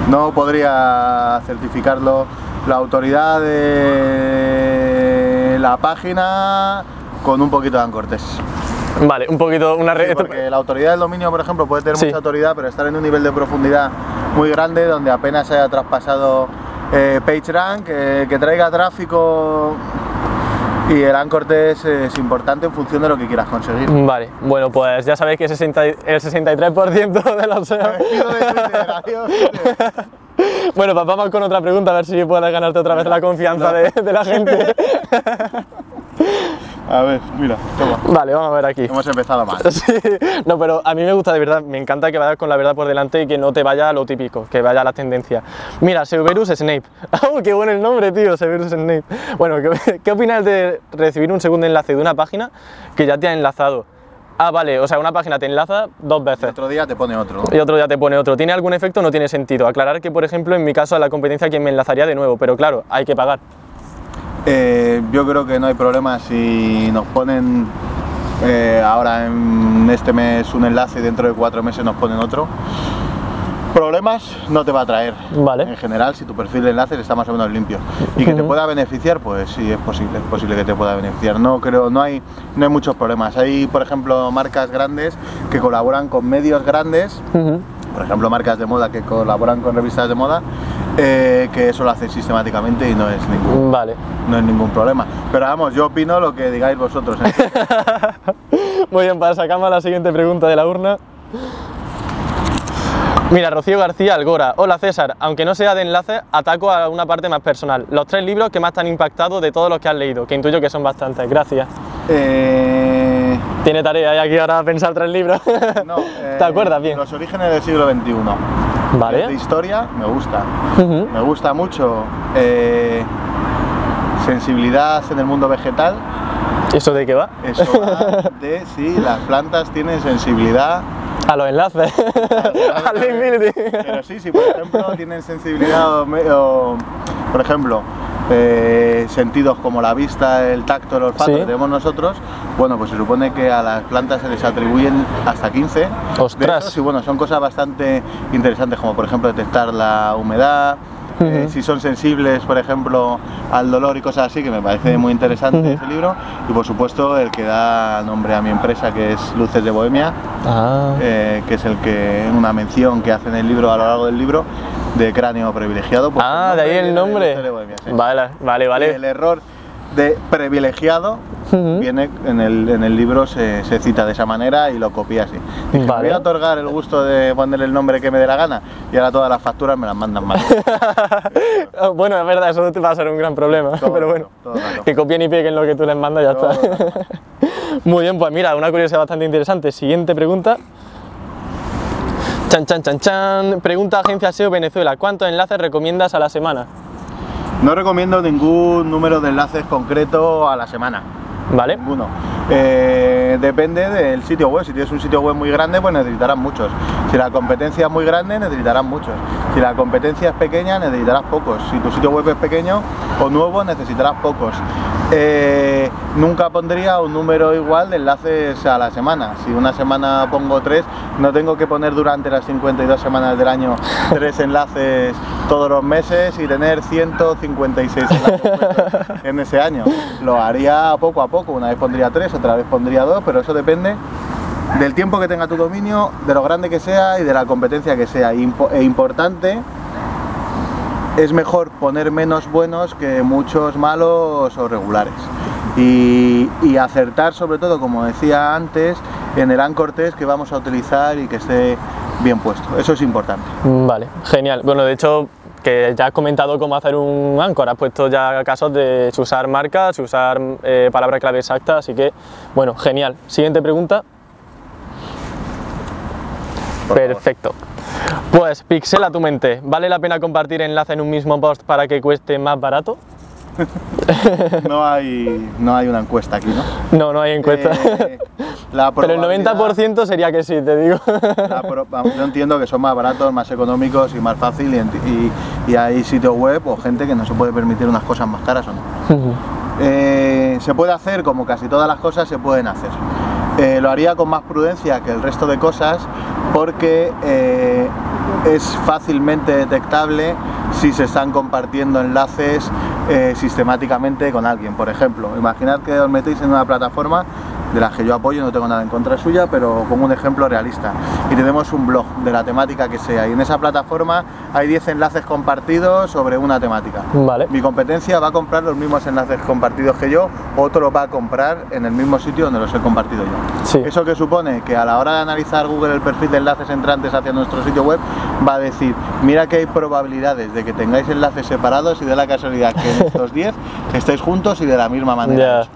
no 0.09 0.31
podría 0.31 1.41
certificarlo 1.45 2.25
la 2.67 2.75
autoridad 2.75 3.41
de 3.41 4.37
la 5.59 5.77
página 5.77 6.83
con 7.23 7.41
un 7.41 7.49
poquito 7.49 7.77
de 7.77 7.83
ancortes. 7.83 8.21
Vale, 9.01 9.25
un 9.29 9.37
poquito, 9.37 9.75
una 9.77 9.93
re- 9.93 10.11
esto- 10.11 10.17
Porque 10.17 10.49
la 10.49 10.57
autoridad 10.57 10.91
del 10.91 10.99
dominio, 11.01 11.29
por 11.31 11.39
ejemplo, 11.41 11.65
puede 11.67 11.81
tener 11.83 11.97
Sí. 11.97 12.05
mucha 12.05 12.17
autoridad, 12.17 12.53
pero 12.55 12.67
estar 12.67 12.85
en 12.87 12.95
un 12.95 13.03
nivel 13.03 13.23
de 13.23 13.31
profundidad 13.31 13.89
muy 14.37 14.49
grande 14.51 14.85
donde 14.85 15.11
apenas 15.11 15.49
haya 15.51 15.67
traspasado 15.67 16.47
eh, 16.93 17.19
PageRank, 17.25 17.85
eh, 17.89 18.25
que 18.29 18.37
traiga 18.39 18.69
tráfico 18.71 19.75
y 20.89 21.01
el 21.01 21.15
anchor 21.15 21.43
test 21.45 21.85
es 21.85 22.17
importante 22.17 22.65
en 22.67 22.71
función 22.71 23.01
de 23.01 23.09
lo 23.09 23.17
que 23.17 23.27
quieras 23.27 23.49
conseguir. 23.49 23.89
Vale, 24.05 24.29
bueno, 24.41 24.71
pues 24.71 25.05
ya 25.05 25.15
sabéis 25.17 25.37
que 25.37 25.47
60 25.49 25.87
y- 25.87 25.95
el 26.05 26.21
63% 26.21 27.35
de 27.35 27.47
los 27.47 27.67
SEO... 27.67 27.81
Bueno, 30.75 30.93
pues 30.93 31.05
vamos 31.05 31.29
con 31.29 31.41
otra 31.43 31.59
pregunta, 31.61 31.91
a 31.91 31.95
ver 31.95 32.05
si 32.05 32.23
puedes 32.23 32.51
ganarte 32.51 32.79
otra 32.79 32.95
vez 32.95 33.05
la 33.07 33.19
confianza 33.19 33.73
de, 33.73 33.91
de 33.91 34.13
la 34.13 34.23
gente. 34.23 34.75
A 36.89 37.01
ver, 37.03 37.19
mira, 37.37 37.57
toma. 37.77 37.99
Vale, 38.07 38.33
vamos 38.33 38.51
a 38.51 38.55
ver 38.55 38.65
aquí. 38.65 38.85
Hemos 38.85 39.05
empezado 39.05 39.45
mal. 39.45 39.57
Sí, 39.71 39.93
no, 40.45 40.57
pero 40.57 40.81
a 40.83 40.95
mí 40.95 41.03
me 41.03 41.13
gusta 41.13 41.33
de 41.33 41.39
verdad, 41.39 41.61
me 41.61 41.77
encanta 41.77 42.11
que 42.11 42.17
vayas 42.17 42.37
con 42.37 42.49
la 42.49 42.57
verdad 42.57 42.75
por 42.75 42.87
delante 42.87 43.21
y 43.21 43.27
que 43.27 43.37
no 43.37 43.51
te 43.51 43.61
vaya 43.63 43.89
a 43.89 43.93
lo 43.93 44.05
típico, 44.05 44.47
que 44.49 44.61
vaya 44.61 44.81
a 44.81 44.83
las 44.83 44.93
tendencias. 44.93 45.43
Mira, 45.81 46.05
Severus 46.05 46.49
Snape. 46.49 46.83
¡Oh, 47.29 47.41
qué 47.43 47.53
bueno 47.53 47.71
el 47.73 47.81
nombre, 47.81 48.11
tío! 48.11 48.37
Severus 48.37 48.69
Snape. 48.69 49.03
Bueno, 49.37 49.57
¿qué, 49.61 49.99
qué 50.03 50.11
opinas 50.11 50.45
de 50.45 50.81
recibir 50.91 51.31
un 51.31 51.41
segundo 51.41 51.65
enlace 51.65 51.95
de 51.95 52.01
una 52.01 52.15
página 52.15 52.51
que 52.95 53.05
ya 53.05 53.17
te 53.17 53.27
ha 53.27 53.33
enlazado? 53.33 53.85
Ah, 54.39 54.51
vale, 54.51 54.79
o 54.79 54.87
sea, 54.87 54.99
una 54.99 55.11
página 55.11 55.39
te 55.39 55.47
enlaza 55.47 55.87
dos 55.99 56.23
veces. 56.23 56.51
Otro 56.51 56.67
día 56.67 56.85
te 56.85 56.95
pone 56.95 57.17
otro. 57.17 57.43
Y 57.51 57.59
otro 57.59 57.75
día 57.75 57.87
te 57.87 57.97
pone 57.97 58.17
otro. 58.17 58.37
¿Tiene 58.37 58.53
algún 58.53 58.73
efecto 58.73 58.99
o 58.99 59.03
no 59.03 59.09
tiene 59.09 59.27
sentido? 59.27 59.67
Aclarar 59.67 59.99
que, 59.99 60.11
por 60.11 60.23
ejemplo, 60.23 60.55
en 60.55 60.63
mi 60.63 60.73
caso 60.73 60.95
a 60.95 60.99
la 60.99 61.09
competencia 61.09 61.49
quien 61.49 61.63
me 61.63 61.71
enlazaría 61.71 62.05
de 62.05 62.13
nuevo, 62.13 62.37
pero 62.37 62.55
claro, 62.55 62.83
hay 62.87 63.03
que 63.03 63.15
pagar. 63.15 63.39
Eh, 64.49 65.01
yo 65.11 65.27
creo 65.27 65.45
que 65.45 65.59
no 65.59 65.67
hay 65.67 65.73
problema 65.73 66.19
si 66.19 66.89
nos 66.93 67.05
ponen 67.07 67.67
eh, 68.45 68.81
ahora 68.81 69.25
en 69.25 69.89
este 69.91 70.13
mes 70.13 70.53
un 70.53 70.63
enlace 70.63 70.99
y 70.99 71.01
dentro 71.01 71.27
de 71.27 71.33
cuatro 71.33 71.61
meses 71.61 71.83
nos 71.83 71.97
ponen 71.97 72.17
otro. 72.17 72.47
Problemas 73.73 74.23
no 74.47 74.63
te 74.63 74.71
va 74.71 74.81
a 74.81 74.85
traer. 74.85 75.13
Vale. 75.35 75.63
En 75.63 75.75
general, 75.75 76.15
si 76.15 76.23
tu 76.23 76.33
perfil 76.33 76.63
de 76.63 76.69
enlaces 76.69 76.97
está 76.97 77.13
más 77.13 77.27
o 77.27 77.33
menos 77.33 77.51
limpio. 77.51 77.77
Y 78.15 78.23
que 78.23 78.33
te 78.33 78.41
pueda 78.41 78.65
beneficiar, 78.65 79.19
pues 79.19 79.49
sí, 79.49 79.69
es 79.69 79.77
posible, 79.79 80.17
es 80.19 80.23
posible 80.31 80.55
que 80.55 80.63
te 80.63 80.73
pueda 80.73 80.95
beneficiar. 80.95 81.41
No 81.41 81.59
creo, 81.59 81.89
no 81.89 82.01
hay, 82.01 82.21
no 82.55 82.63
hay 82.63 82.71
muchos 82.71 82.95
problemas. 82.95 83.35
Hay, 83.35 83.67
por 83.67 83.81
ejemplo, 83.81 84.31
marcas 84.31 84.71
grandes 84.71 85.13
que 85.51 85.59
colaboran 85.59 86.07
con 86.07 86.25
medios 86.25 86.63
grandes. 86.63 87.21
Por 87.97 88.05
ejemplo, 88.05 88.29
marcas 88.29 88.59
de 88.59 88.67
moda 88.67 88.91
que 88.91 89.01
colaboran 89.01 89.59
con 89.61 89.75
revistas 89.75 90.07
de 90.07 90.13
moda, 90.13 90.43
eh, 90.99 91.49
que 91.51 91.69
eso 91.69 91.83
lo 91.83 91.89
hacen 91.89 92.11
sistemáticamente 92.11 92.87
y 92.87 92.93
no 92.93 93.09
es 93.09 93.19
ningún, 93.27 93.71
Vale. 93.71 93.95
no 94.29 94.37
es 94.37 94.43
ningún 94.43 94.69
problema. 94.69 95.03
Pero 95.31 95.47
vamos, 95.47 95.73
yo 95.73 95.87
opino 95.87 96.19
lo 96.19 96.35
que 96.35 96.51
digáis 96.51 96.77
vosotros. 96.77 97.17
¿eh? 97.19 97.33
Muy 98.91 99.05
bien, 99.05 99.17
para 99.17 99.33
sacamos 99.33 99.67
la 99.71 99.81
siguiente 99.81 100.13
pregunta 100.13 100.47
de 100.47 100.55
la 100.55 100.67
urna. 100.67 100.97
Mira, 103.31 103.49
Rocío 103.49 103.79
García 103.79 104.13
Algora. 104.13 104.53
Hola 104.57 104.77
César, 104.77 105.15
aunque 105.19 105.43
no 105.43 105.55
sea 105.55 105.73
de 105.73 105.81
enlace, 105.81 106.21
ataco 106.31 106.69
a 106.69 106.89
una 106.89 107.07
parte 107.07 107.27
más 107.29 107.39
personal. 107.39 107.87
Los 107.89 108.05
tres 108.05 108.23
libros 108.23 108.51
que 108.51 108.59
más 108.59 108.73
te 108.73 108.81
han 108.81 108.87
impactado 108.87 109.41
de 109.41 109.51
todos 109.51 109.71
los 109.71 109.79
que 109.79 109.89
has 109.89 109.95
leído, 109.95 110.27
que 110.27 110.35
intuyo 110.35 110.61
que 110.61 110.69
son 110.69 110.83
bastantes. 110.83 111.27
Gracias. 111.27 111.67
Eh, 112.09 113.16
Tiene 113.63 113.83
tarea 113.83 114.15
y 114.15 114.17
aquí 114.27 114.37
ahora 114.37 114.63
pensar 114.63 114.93
tres 114.93 115.09
libros. 115.09 115.41
no, 115.85 115.97
eh, 116.19 116.35
¿Te 116.37 116.43
acuerdas 116.43 116.81
bien? 116.81 116.97
Los 116.97 117.11
orígenes 117.13 117.51
del 117.51 117.61
siglo 117.61 117.89
XXI. 117.89 118.11
De 118.13 118.97
Vale. 118.99 119.33
historia 119.33 119.87
me 119.99 120.05
gusta. 120.05 120.43
Me 121.13 121.19
gusta 121.21 121.53
mucho 121.53 122.03
eh, 122.35 123.03
sensibilidad 124.25 125.03
en 125.11 125.19
el 125.19 125.25
mundo 125.25 125.47
vegetal. 125.47 125.95
¿Eso 126.73 126.93
de 126.93 127.05
qué 127.05 127.13
va? 127.13 127.29
Eso 127.43 127.63
va 127.79 128.29
de 128.41 128.63
si 128.75 128.97
las 128.99 129.19
plantas 129.19 129.69
tienen 129.71 130.01
sensibilidad 130.01 130.81
A 131.27 131.35
los 131.35 131.47
enlaces. 131.47 131.93
Al. 132.85 132.97
Pero 133.53 134.03
sí, 134.03 134.19
si 134.19 134.31
por 134.31 134.41
ejemplo 134.43 134.83
tienen 134.95 135.21
sensibilidad 135.21 136.01
o, 136.01 136.05
me- 136.05 136.29
o, 136.29 136.77
por 137.31 137.41
ejemplo, 137.41 137.81
eh, 138.29 139.05
sentidos 139.09 139.57
como 139.59 139.81
la 139.81 139.93
vista, 139.93 140.47
el 140.49 140.63
tacto, 140.65 140.97
el 140.97 141.03
olfato 141.03 141.25
Sí. 141.31 141.33
que 141.39 141.45
tenemos 141.45 141.69
nosotros, 141.69 142.17
bueno, 142.57 142.77
pues 142.77 142.89
se 142.91 142.97
supone 142.97 143.31
que 143.33 143.51
a 143.51 143.61
las 143.63 143.83
plantas 143.83 144.21
se 144.21 144.29
les 144.29 144.43
atribuyen 144.43 145.05
hasta 145.25 145.51
15. 145.51 145.79
de 145.81 145.87
Ostras. 146.19 146.63
esos, 146.65 146.77
y 146.77 146.79
bueno, 146.81 147.01
son 147.03 147.17
cosas 147.17 147.39
bastante 147.39 148.01
interesantes, 148.33 148.79
como 148.79 148.93
por 148.93 149.05
ejemplo 149.05 149.31
detectar 149.31 149.73
la 149.73 150.15
humedad. 150.17 150.77
eh, 151.19 151.47
si 151.49 151.63
son 151.63 151.79
sensibles, 151.79 152.43
por 152.43 152.59
ejemplo, 152.59 153.19
al 153.51 153.71
dolor 153.71 153.97
y 153.97 154.01
cosas 154.03 154.27
así, 154.27 154.43
que 154.43 154.51
me 154.51 154.61
parece 154.61 154.99
muy 154.99 155.11
interesante 155.11 155.57
Ujú. 155.57 155.69
ese 155.69 155.87
libro. 155.87 156.13
Y 156.47 156.53
por 156.53 156.63
supuesto, 156.63 157.17
el 157.17 157.31
que 157.31 157.41
da 157.41 158.03
nombre 158.03 158.35
a 158.35 158.41
mi 158.43 158.51
empresa, 158.51 158.93
que 158.93 159.13
es 159.13 159.33
Luces 159.35 159.63
de 159.63 159.71
Bohemia, 159.71 160.13
Ah. 160.45 160.93
eh, 161.01 161.41
que 161.47 161.55
es 161.55 161.65
el 161.65 161.75
que 161.77 162.29
una 162.37 162.53
mención 162.53 163.01
que 163.01 163.11
hace 163.11 163.29
en 163.29 163.35
el 163.35 163.47
libro 163.47 163.71
a 163.71 163.77
lo 163.77 163.87
largo 163.87 164.05
del 164.05 164.15
libro 164.19 164.43
de 164.97 165.13
cráneo 165.13 165.53
privilegiado. 165.53 166.11
pues 166.11 166.25
Ah, 166.27 166.53
de 166.55 166.61
ahí 166.63 166.71
el 166.77 166.93
nombre. 166.93 167.29
Luces 167.31 167.43
de 167.43 167.49
Bohemia, 167.49 167.75
sí. 167.83 167.91
Vale, 167.91 168.29
vale, 168.39 168.65
Y 168.65 168.67
vale. 168.67 168.95
El 168.95 169.03
error 169.03 169.41
de 169.95 170.17
privilegiado 170.29 171.17
Ujú. 171.51 171.79
viene 171.79 172.09
en 172.25 172.41
el, 172.41 172.67
en 172.69 172.83
el 172.83 172.95
libro, 172.95 173.25
se, 173.25 173.63
se 173.63 173.79
cita 173.79 174.05
de 174.05 174.11
esa 174.11 174.25
manera 174.25 174.69
y 174.69 174.77
lo 174.77 174.91
copia 174.91 175.23
así. 175.23 175.37
Dije, 175.71 175.85
Vale. 175.85 176.09
voy 176.09 176.13
a 176.13 176.17
otorgar 176.17 176.57
el 176.57 176.67
gusto 176.67 177.03
de 177.03 177.33
ponerle 177.33 177.65
el 177.65 177.73
nombre 177.73 178.01
que 178.01 178.11
me 178.11 178.19
dé 178.19 178.27
la 178.27 178.35
gana 178.35 178.61
y 178.91 178.97
ahora 178.97 179.11
todas 179.11 179.29
las 179.29 179.41
facturas 179.41 179.77
me 179.77 179.87
las 179.87 179.95
mandan 179.95 180.25
mal. 180.25 180.39
Bueno, 181.93 182.17
es 182.19 182.25
verdad, 182.25 182.49
eso 182.49 182.71
te 182.71 182.79
va 182.79 182.89
a 182.91 182.95
ser 182.95 183.07
un 183.07 183.17
gran 183.17 183.33
problema. 183.35 183.71
Todo 183.77 183.93
pero 183.93 184.07
bueno, 184.09 184.29
todo 184.43 184.55
que 184.83 184.95
copien 184.95 185.21
y 185.21 185.29
peguen 185.29 185.55
lo 185.55 185.61
que 185.63 185.75
tú 185.75 185.85
les 185.85 185.95
mandas 185.95 186.23
y 186.23 186.27
ya 186.27 186.33
Todo 186.35 186.51
está. 186.51 187.05
Muy 187.85 188.03
bien, 188.03 188.17
pues 188.17 188.31
mira, 188.33 188.55
una 188.55 188.71
curiosidad 188.71 188.99
bastante 188.99 189.25
interesante. 189.25 189.71
Siguiente 189.71 190.13
pregunta. 190.15 190.57
Chan, 192.49 192.65
chan, 192.65 192.81
chan, 192.81 192.99
chan. 192.99 193.59
Pregunta 193.61 193.99
Agencia 193.99 194.31
SEO 194.31 194.49
Venezuela. 194.49 194.95
¿Cuántos 194.95 195.27
enlaces 195.27 195.57
recomiendas 195.57 196.13
a 196.13 196.19
la 196.19 196.29
semana? 196.29 196.65
No 197.61 197.75
recomiendo 197.75 198.21
ningún 198.21 198.89
número 198.89 199.19
de 199.19 199.29
enlaces 199.29 199.65
concreto 199.65 200.49
a 200.49 200.55
la 200.55 200.65
semana. 200.65 201.01
¿Vale? 201.51 201.75
Ninguno. 201.75 202.07
Eh, 202.49 203.37
depende 203.41 203.89
del 203.89 204.23
sitio 204.23 204.47
web. 204.47 204.63
Si 204.63 204.71
tienes 204.71 204.89
un 204.91 205.01
sitio 205.01 205.19
web 205.19 205.35
muy 205.35 205.51
grande, 205.51 205.81
pues 205.81 205.93
necesitarás 205.93 206.37
muchos. 206.37 206.71
Si 207.11 207.17
la 207.17 207.29
competencia 207.31 207.87
es 207.87 207.91
muy 207.91 208.05
grande, 208.05 208.39
necesitarás 208.39 208.83
muchos. 208.83 209.13
Si 209.53 209.59
la 209.59 209.73
competencia 209.73 210.29
es 210.29 210.35
pequeña, 210.35 210.79
necesitarás 210.79 211.23
pocos. 211.23 211.61
Si 211.69 211.77
tu 211.79 211.91
sitio 211.91 212.11
web 212.11 212.29
es 212.29 212.35
pequeño 212.35 212.81
o 213.21 213.29
nuevo, 213.29 213.61
necesitarás 213.65 214.13
pocos. 214.21 214.55
Eh, 215.11 215.89
nunca 216.17 216.49
pondría 216.49 216.99
un 216.99 217.13
número 217.13 217.53
igual 217.53 217.89
de 217.89 217.97
enlaces 217.97 218.65
a 218.65 218.77
la 218.77 218.91
semana. 218.91 219.35
Si 219.45 219.51
una 219.51 219.71
semana 219.73 220.27
pongo 220.29 220.61
tres, 220.61 220.83
no 221.19 221.31
tengo 221.31 221.55
que 221.55 221.67
poner 221.67 221.93
durante 221.93 222.29
las 222.29 222.45
52 222.45 222.99
semanas 222.99 223.37
del 223.37 223.47
año 223.47 223.75
tres 224.09 224.39
enlaces 224.39 225.15
todos 225.47 225.69
los 225.69 225.83
meses 225.83 226.37
y 226.39 226.47
tener 226.47 226.81
156 226.81 228.05
enlaces 228.11 229.23
en 229.23 229.39
ese 229.39 229.61
año. 229.61 229.85
Lo 230.21 230.41
haría 230.41 230.95
poco 230.99 231.21
a 231.21 231.27
poco. 231.27 231.53
Una 231.53 231.69
vez 231.69 231.77
pondría 231.77 232.09
tres, 232.09 232.33
otra 232.33 232.55
vez 232.55 232.65
pondría 232.69 233.03
dos, 233.03 233.23
pero 233.23 233.41
eso 233.41 233.53
depende 233.53 233.95
del 234.79 234.93
tiempo 234.93 235.19
que 235.19 235.27
tenga 235.27 235.47
tu 235.47 235.55
dominio, 235.55 236.11
de 236.25 236.33
lo 236.33 236.43
grande 236.43 236.69
que 236.69 236.79
sea 236.79 237.19
y 237.19 237.23
de 237.23 237.33
la 237.33 237.45
competencia 237.45 237.95
que 237.95 238.07
sea. 238.07 238.33
E 238.33 238.83
importante 238.83 239.61
es 241.17 241.31
mejor 241.31 241.69
poner 241.71 242.11
menos 242.11 242.51
buenos 242.51 242.93
que 242.95 243.21
muchos 243.21 243.77
malos 243.77 244.57
o 244.57 244.67
regulares. 244.67 245.13
Y, 245.77 246.49
y 246.63 246.77
acertar 246.77 247.33
sobre 247.33 247.59
todo, 247.59 247.79
como 247.79 248.03
decía 248.03 248.55
antes, 248.55 248.97
en 249.35 249.51
el 249.51 249.59
anchor 249.59 249.91
test 249.91 250.17
que 250.17 250.25
vamos 250.25 250.51
a 250.51 250.57
utilizar 250.57 251.17
y 251.17 251.27
que 251.27 251.35
esté 251.35 251.77
bien 252.21 252.39
puesto. 252.39 252.77
Eso 252.77 252.93
es 252.93 253.01
importante. 253.01 253.45
Vale, 253.63 254.07
genial. 254.25 254.61
Bueno, 254.63 254.83
de 254.83 254.93
hecho, 254.93 255.29
que 255.63 255.93
ya 255.97 256.07
has 256.07 256.11
comentado 256.11 256.57
cómo 256.57 256.75
hacer 256.75 256.95
un 256.95 257.39
Anchor, 257.41 257.69
has 257.69 257.75
puesto 257.75 258.07
ya 258.07 258.43
casos 258.43 258.73
de 258.73 259.11
usar 259.17 259.47
marcas, 259.47 259.99
usar 259.99 260.39
eh, 260.63 260.89
palabra 260.91 261.19
clave 261.19 261.39
exacta, 261.39 261.79
así 261.79 261.93
que, 261.93 262.13
bueno, 262.55 262.73
genial. 262.75 263.15
Siguiente 263.27 263.61
pregunta. 263.61 264.03
Perfecto. 266.93 267.53
Pues 268.31 268.63
pixela 268.63 269.11
tu 269.11 269.19
mente. 269.19 269.59
¿Vale 269.63 269.89
la 269.89 269.99
pena 269.99 270.19
compartir 270.19 270.61
enlace 270.61 270.93
en 270.93 271.01
un 271.01 271.09
mismo 271.09 271.39
post 271.41 271.63
para 271.63 271.87
que 271.87 271.99
cueste 271.99 272.39
más 272.39 272.59
barato? 272.59 272.97
No 274.67 274.85
hay, 274.85 275.49
no 275.59 275.75
hay 275.75 275.87
una 275.87 275.99
encuesta 275.99 276.37
aquí, 276.37 276.47
¿no? 276.47 276.97
No, 276.97 277.13
no 277.13 277.21
hay 277.21 277.31
encuesta. 277.33 277.71
Eh, 277.73 278.19
la 278.71 278.91
Pero 278.95 279.13
el 279.13 279.19
probabilidad- 279.19 279.55
90% 279.55 280.05
sería 280.05 280.31
que 280.31 280.43
sí, 280.43 280.61
te 280.61 280.75
digo. 280.77 280.97
Pro- 281.67 281.87
yo 282.15 282.23
entiendo 282.23 282.59
que 282.59 282.67
son 282.67 282.81
más 282.81 282.95
baratos, 282.95 283.31
más 283.33 283.49
económicos 283.51 284.13
y 284.15 284.19
más 284.19 284.37
fácil 284.37 284.73
y, 284.73 284.77
enti- 284.77 285.31
y- 285.67 285.71
y 285.71 285.75
hay 285.75 286.03
sitios 286.03 286.35
web 286.35 286.61
o 286.67 286.77
gente 286.77 287.05
que 287.07 287.15
no 287.15 287.25
se 287.25 287.33
puede 287.33 287.51
permitir 287.53 287.87
unas 287.87 288.03
cosas 288.03 288.27
más 288.27 288.41
caras 288.41 288.65
o 288.67 288.71
no. 288.73 289.33
Eh, 289.79 290.57
se 290.61 290.73
puede 290.73 290.91
hacer 290.91 291.23
como 291.23 291.45
casi 291.45 291.67
todas 291.67 291.87
las 291.87 291.97
cosas 291.99 292.27
se 292.27 292.37
pueden 292.39 292.67
hacer. 292.67 292.89
Eh, 293.57 293.79
lo 293.81 293.89
haría 293.89 294.15
con 294.15 294.29
más 294.29 294.43
prudencia 294.43 295.01
que 295.01 295.11
el 295.11 295.23
resto 295.23 295.47
de 295.47 295.57
cosas 295.57 295.97
porque 296.53 297.11
eh, 297.23 297.87
es 298.45 298.63
fácilmente 298.85 299.51
detectable 299.51 300.35
si 300.79 300.93
se 300.93 301.05
están 301.05 301.31
compartiendo 301.31 301.99
enlaces 301.99 302.69
eh, 303.09 303.33
sistemáticamente 303.35 304.31
con 304.31 304.45
alguien. 304.45 304.75
Por 304.75 304.89
ejemplo, 304.89 305.31
imaginad 305.35 305.79
que 305.79 305.99
os 305.99 306.09
metéis 306.09 306.39
en 306.41 306.51
una 306.51 306.65
plataforma 306.65 307.25
de 307.73 307.79
las 307.79 307.95
que 307.95 308.05
yo 308.05 308.15
apoyo, 308.15 308.41
no 308.41 308.51
tengo 308.51 308.67
nada 308.67 308.81
en 308.81 308.89
contra 308.89 309.17
suya, 309.17 309.47
pero 309.47 309.85
pongo 309.89 310.05
un 310.05 310.11
ejemplo 310.11 310.47
realista. 310.47 310.93
Y 311.31 311.35
tenemos 311.35 311.71
un 311.73 311.85
blog 311.85 312.05
de 312.23 312.31
la 312.31 312.43
temática 312.43 312.87
que 312.87 312.97
sea. 312.97 313.27
Y 313.27 313.33
en 313.33 313.41
esa 313.41 313.57
plataforma 313.57 314.23
hay 314.53 314.67
10 314.67 314.89
enlaces 314.89 315.25
compartidos 315.25 316.11
sobre 316.11 316.37
una 316.37 316.59
temática. 316.59 317.03
Vale. 317.13 317.47
Mi 317.49 317.61
competencia 317.61 318.19
va 318.19 318.27
a 318.27 318.31
comprar 318.31 318.63
los 318.63 318.75
mismos 318.75 319.05
enlaces 319.07 319.39
compartidos 319.41 319.97
que 319.97 320.09
yo, 320.09 320.29
otro 320.55 320.81
los 320.81 320.95
va 320.95 321.03
a 321.03 321.07
comprar 321.07 321.65
en 321.71 321.85
el 321.85 321.91
mismo 321.91 322.19
sitio 322.19 322.45
donde 322.45 322.59
los 322.59 322.73
he 322.73 322.79
compartido 322.79 323.23
yo. 323.23 323.65
Sí. 323.65 323.81
Eso 323.85 324.05
que 324.05 324.15
supone 324.15 324.61
que 324.61 324.75
a 324.75 324.85
la 324.85 324.97
hora 324.99 325.15
de 325.15 325.21
analizar 325.21 325.67
Google 325.67 325.93
el 325.93 326.01
perfil 326.01 326.31
de 326.31 326.37
enlaces 326.37 326.69
entrantes 326.69 327.13
hacia 327.13 327.33
nuestro 327.33 327.63
sitio 327.63 327.83
web, 327.83 327.99
va 328.47 328.55
a 328.55 328.59
decir, 328.59 328.95
mira 329.23 329.47
que 329.47 329.57
hay 329.57 329.65
probabilidades 329.65 330.53
de 330.53 330.63
que 330.63 330.73
tengáis 330.73 331.07
enlaces 331.09 331.45
separados 331.45 332.01
y 332.01 332.05
de 332.05 332.15
la 332.15 332.27
casualidad 332.27 332.73
que 332.73 332.91
en 332.91 333.01
estos 333.07 333.33
10 333.33 333.53
estéis 333.93 334.21
juntos 334.21 334.61
y 334.61 334.65
de 334.65 334.77
la 334.77 334.89
misma 334.89 335.15
manera. 335.15 335.67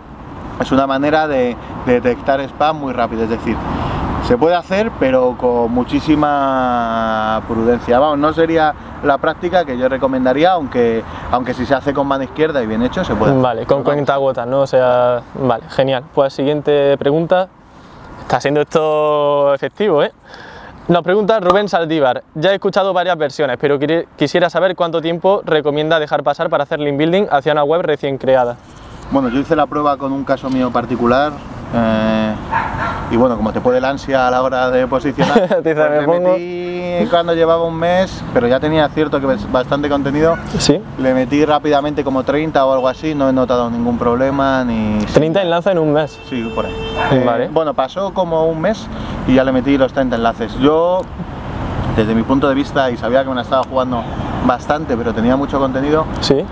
Es 0.61 0.71
una 0.71 0.87
manera 0.87 1.27
de, 1.27 1.55
de 1.85 1.99
detectar 2.01 2.39
spam 2.41 2.77
muy 2.77 2.93
rápido, 2.93 3.23
es 3.23 3.29
decir, 3.29 3.55
se 4.27 4.37
puede 4.37 4.55
hacer, 4.55 4.91
pero 4.99 5.35
con 5.37 5.71
muchísima 5.71 7.41
prudencia. 7.47 7.99
Vamos, 7.99 8.19
no 8.19 8.33
sería 8.33 8.73
la 9.03 9.17
práctica 9.17 9.65
que 9.65 9.77
yo 9.77 9.89
recomendaría, 9.89 10.51
aunque, 10.51 11.03
aunque 11.31 11.53
si 11.53 11.65
se 11.65 11.73
hace 11.73 11.93
con 11.93 12.07
mano 12.07 12.23
izquierda 12.23 12.61
y 12.61 12.67
bien 12.67 12.83
hecho, 12.83 13.03
se 13.03 13.15
puede. 13.15 13.31
hacer. 13.31 13.43
Vale, 13.43 13.65
con 13.65 13.83
cuenta 13.83 14.15
gotas, 14.17 14.47
¿no? 14.47 14.61
O 14.61 14.67
sea, 14.67 15.21
vale, 15.33 15.63
genial. 15.69 16.03
Pues 16.13 16.33
siguiente 16.33 16.97
pregunta. 16.97 17.47
Está 18.21 18.39
siendo 18.39 18.61
esto 18.61 19.53
efectivo, 19.53 20.03
¿eh? 20.03 20.11
Nos 20.87 21.03
pregunta 21.03 21.39
Rubén 21.39 21.67
Saldívar. 21.67 22.23
Ya 22.35 22.51
he 22.51 22.53
escuchado 22.55 22.93
varias 22.93 23.17
versiones, 23.17 23.57
pero 23.59 23.77
quisiera 24.15 24.49
saber 24.49 24.75
cuánto 24.75 25.01
tiempo 25.01 25.41
recomienda 25.45 25.99
dejar 25.99 26.23
pasar 26.23 26.49
para 26.49 26.63
hacer 26.63 26.79
link 26.79 26.97
building 26.97 27.25
hacia 27.29 27.51
una 27.51 27.63
web 27.63 27.81
recién 27.81 28.17
creada. 28.17 28.55
Bueno, 29.11 29.29
yo 29.29 29.39
hice 29.39 29.55
la 29.55 29.65
prueba 29.65 29.97
con 29.97 30.11
un 30.11 30.23
caso 30.23 30.49
mío 30.49 30.71
particular. 30.71 31.31
eh, 31.73 32.33
y 33.11 33.17
bueno, 33.17 33.35
como 33.35 33.51
te 33.51 33.59
puede 33.59 33.79
el 33.79 33.85
ansia 33.85 34.27
a 34.27 34.31
la 34.31 34.41
hora 34.41 34.69
de 34.71 34.87
posicionar, 34.87 35.47
pues 35.63 35.75
"Me 35.75 35.89
me 35.89 36.03
pongo". 36.03 36.29
metí 36.33 37.07
cuando 37.09 37.33
llevaba 37.33 37.63
un 37.65 37.75
mes, 37.75 38.23
pero 38.33 38.47
ya 38.47 38.59
tenía 38.59 38.87
cierto 38.89 39.19
que 39.19 39.25
bastante 39.51 39.89
contenido. 39.89 40.37
¿Sí? 40.57 40.81
Le 40.97 41.13
metí 41.13 41.43
rápidamente 41.43 42.03
como 42.05 42.23
30 42.23 42.65
o 42.65 42.71
algo 42.73 42.87
así, 42.87 43.13
no 43.13 43.27
he 43.29 43.33
notado 43.33 43.69
ningún 43.69 43.97
problema 43.97 44.63
ni... 44.63 44.99
30 45.13 45.41
enlaces 45.41 45.71
en 45.73 45.79
un 45.79 45.91
mes. 45.91 46.17
Sí, 46.29 46.49
por 46.55 46.65
ahí. 46.65 47.23
Vale. 47.25 47.49
Bueno, 47.49 47.73
pasó 47.73 48.13
como 48.13 48.45
un 48.47 48.61
mes 48.61 48.85
y 49.27 49.33
ya 49.35 49.43
le 49.43 49.51
metí 49.51 49.77
los 49.77 49.91
30 49.91 50.15
enlaces. 50.15 50.53
Yo, 50.59 51.01
desde 51.97 52.15
mi 52.15 52.23
punto 52.23 52.47
de 52.47 52.55
vista, 52.55 52.89
y 52.91 52.97
sabía 52.97 53.23
que 53.23 53.29
me 53.29 53.35
la 53.35 53.41
estaba 53.41 53.63
jugando 53.63 54.03
bastante, 54.45 54.95
pero 54.95 55.13
tenía 55.13 55.35
mucho 55.35 55.59
contenido, 55.59 56.05
¿Sí? 56.21 56.45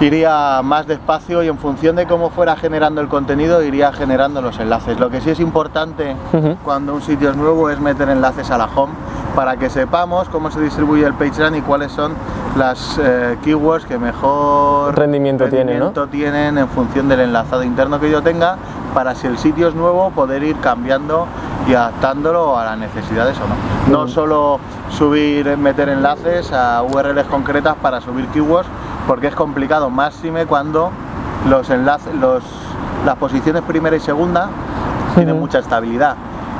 Iría 0.00 0.60
más 0.62 0.86
despacio 0.86 1.42
y 1.42 1.48
en 1.48 1.58
función 1.58 1.96
de 1.96 2.06
cómo 2.06 2.30
fuera 2.30 2.56
generando 2.56 3.00
el 3.00 3.08
contenido, 3.08 3.62
iría 3.62 3.92
generando 3.92 4.40
los 4.40 4.58
enlaces. 4.58 4.98
Lo 4.98 5.10
que 5.10 5.20
sí 5.20 5.30
es 5.30 5.40
importante 5.40 6.16
cuando 6.64 6.94
un 6.94 7.02
sitio 7.02 7.30
es 7.30 7.36
nuevo 7.36 7.70
es 7.70 7.80
meter 7.80 8.08
enlaces 8.08 8.50
a 8.50 8.58
la 8.58 8.66
home 8.74 8.92
para 9.34 9.56
que 9.56 9.70
sepamos 9.70 10.28
cómo 10.28 10.50
se 10.50 10.60
distribuye 10.60 11.04
el 11.04 11.14
PageRank 11.14 11.56
y 11.56 11.60
cuáles 11.60 11.92
son 11.92 12.14
las 12.56 12.98
eh, 13.00 13.38
keywords 13.44 13.86
que 13.86 13.98
mejor 13.98 14.98
Rendimiento 14.98 15.48
tiene, 15.48 15.78
¿no? 15.78 15.92
tienen 16.08 16.58
en 16.58 16.68
función 16.68 17.08
del 17.08 17.20
enlazado 17.20 17.62
interno 17.62 18.00
que 18.00 18.10
yo 18.10 18.22
tenga 18.22 18.56
para 18.92 19.14
si 19.14 19.28
el 19.28 19.38
sitio 19.38 19.68
es 19.68 19.74
nuevo 19.74 20.10
poder 20.10 20.42
ir 20.42 20.56
cambiando 20.56 21.26
y 21.68 21.74
adaptándolo 21.74 22.58
a 22.58 22.64
las 22.64 22.78
necesidades 22.78 23.36
o 23.38 23.46
no. 23.46 23.98
No 23.98 24.08
solo 24.08 24.58
subir, 24.90 25.56
meter 25.56 25.88
enlaces 25.88 26.52
a 26.52 26.82
URLs 26.82 27.26
concretas 27.26 27.76
para 27.80 28.00
subir 28.00 28.26
keywords 28.28 28.68
porque 29.06 29.28
es 29.28 29.34
complicado, 29.34 29.90
máxime 29.90 30.46
cuando 30.46 30.90
los 31.48 31.68
enlaces, 31.70 32.14
los, 32.14 32.42
las 33.04 33.16
posiciones 33.16 33.62
primera 33.62 33.96
y 33.96 34.00
segunda 34.00 34.48
tienen 35.14 35.38
mucha 35.38 35.58
estabilidad. 35.58 36.16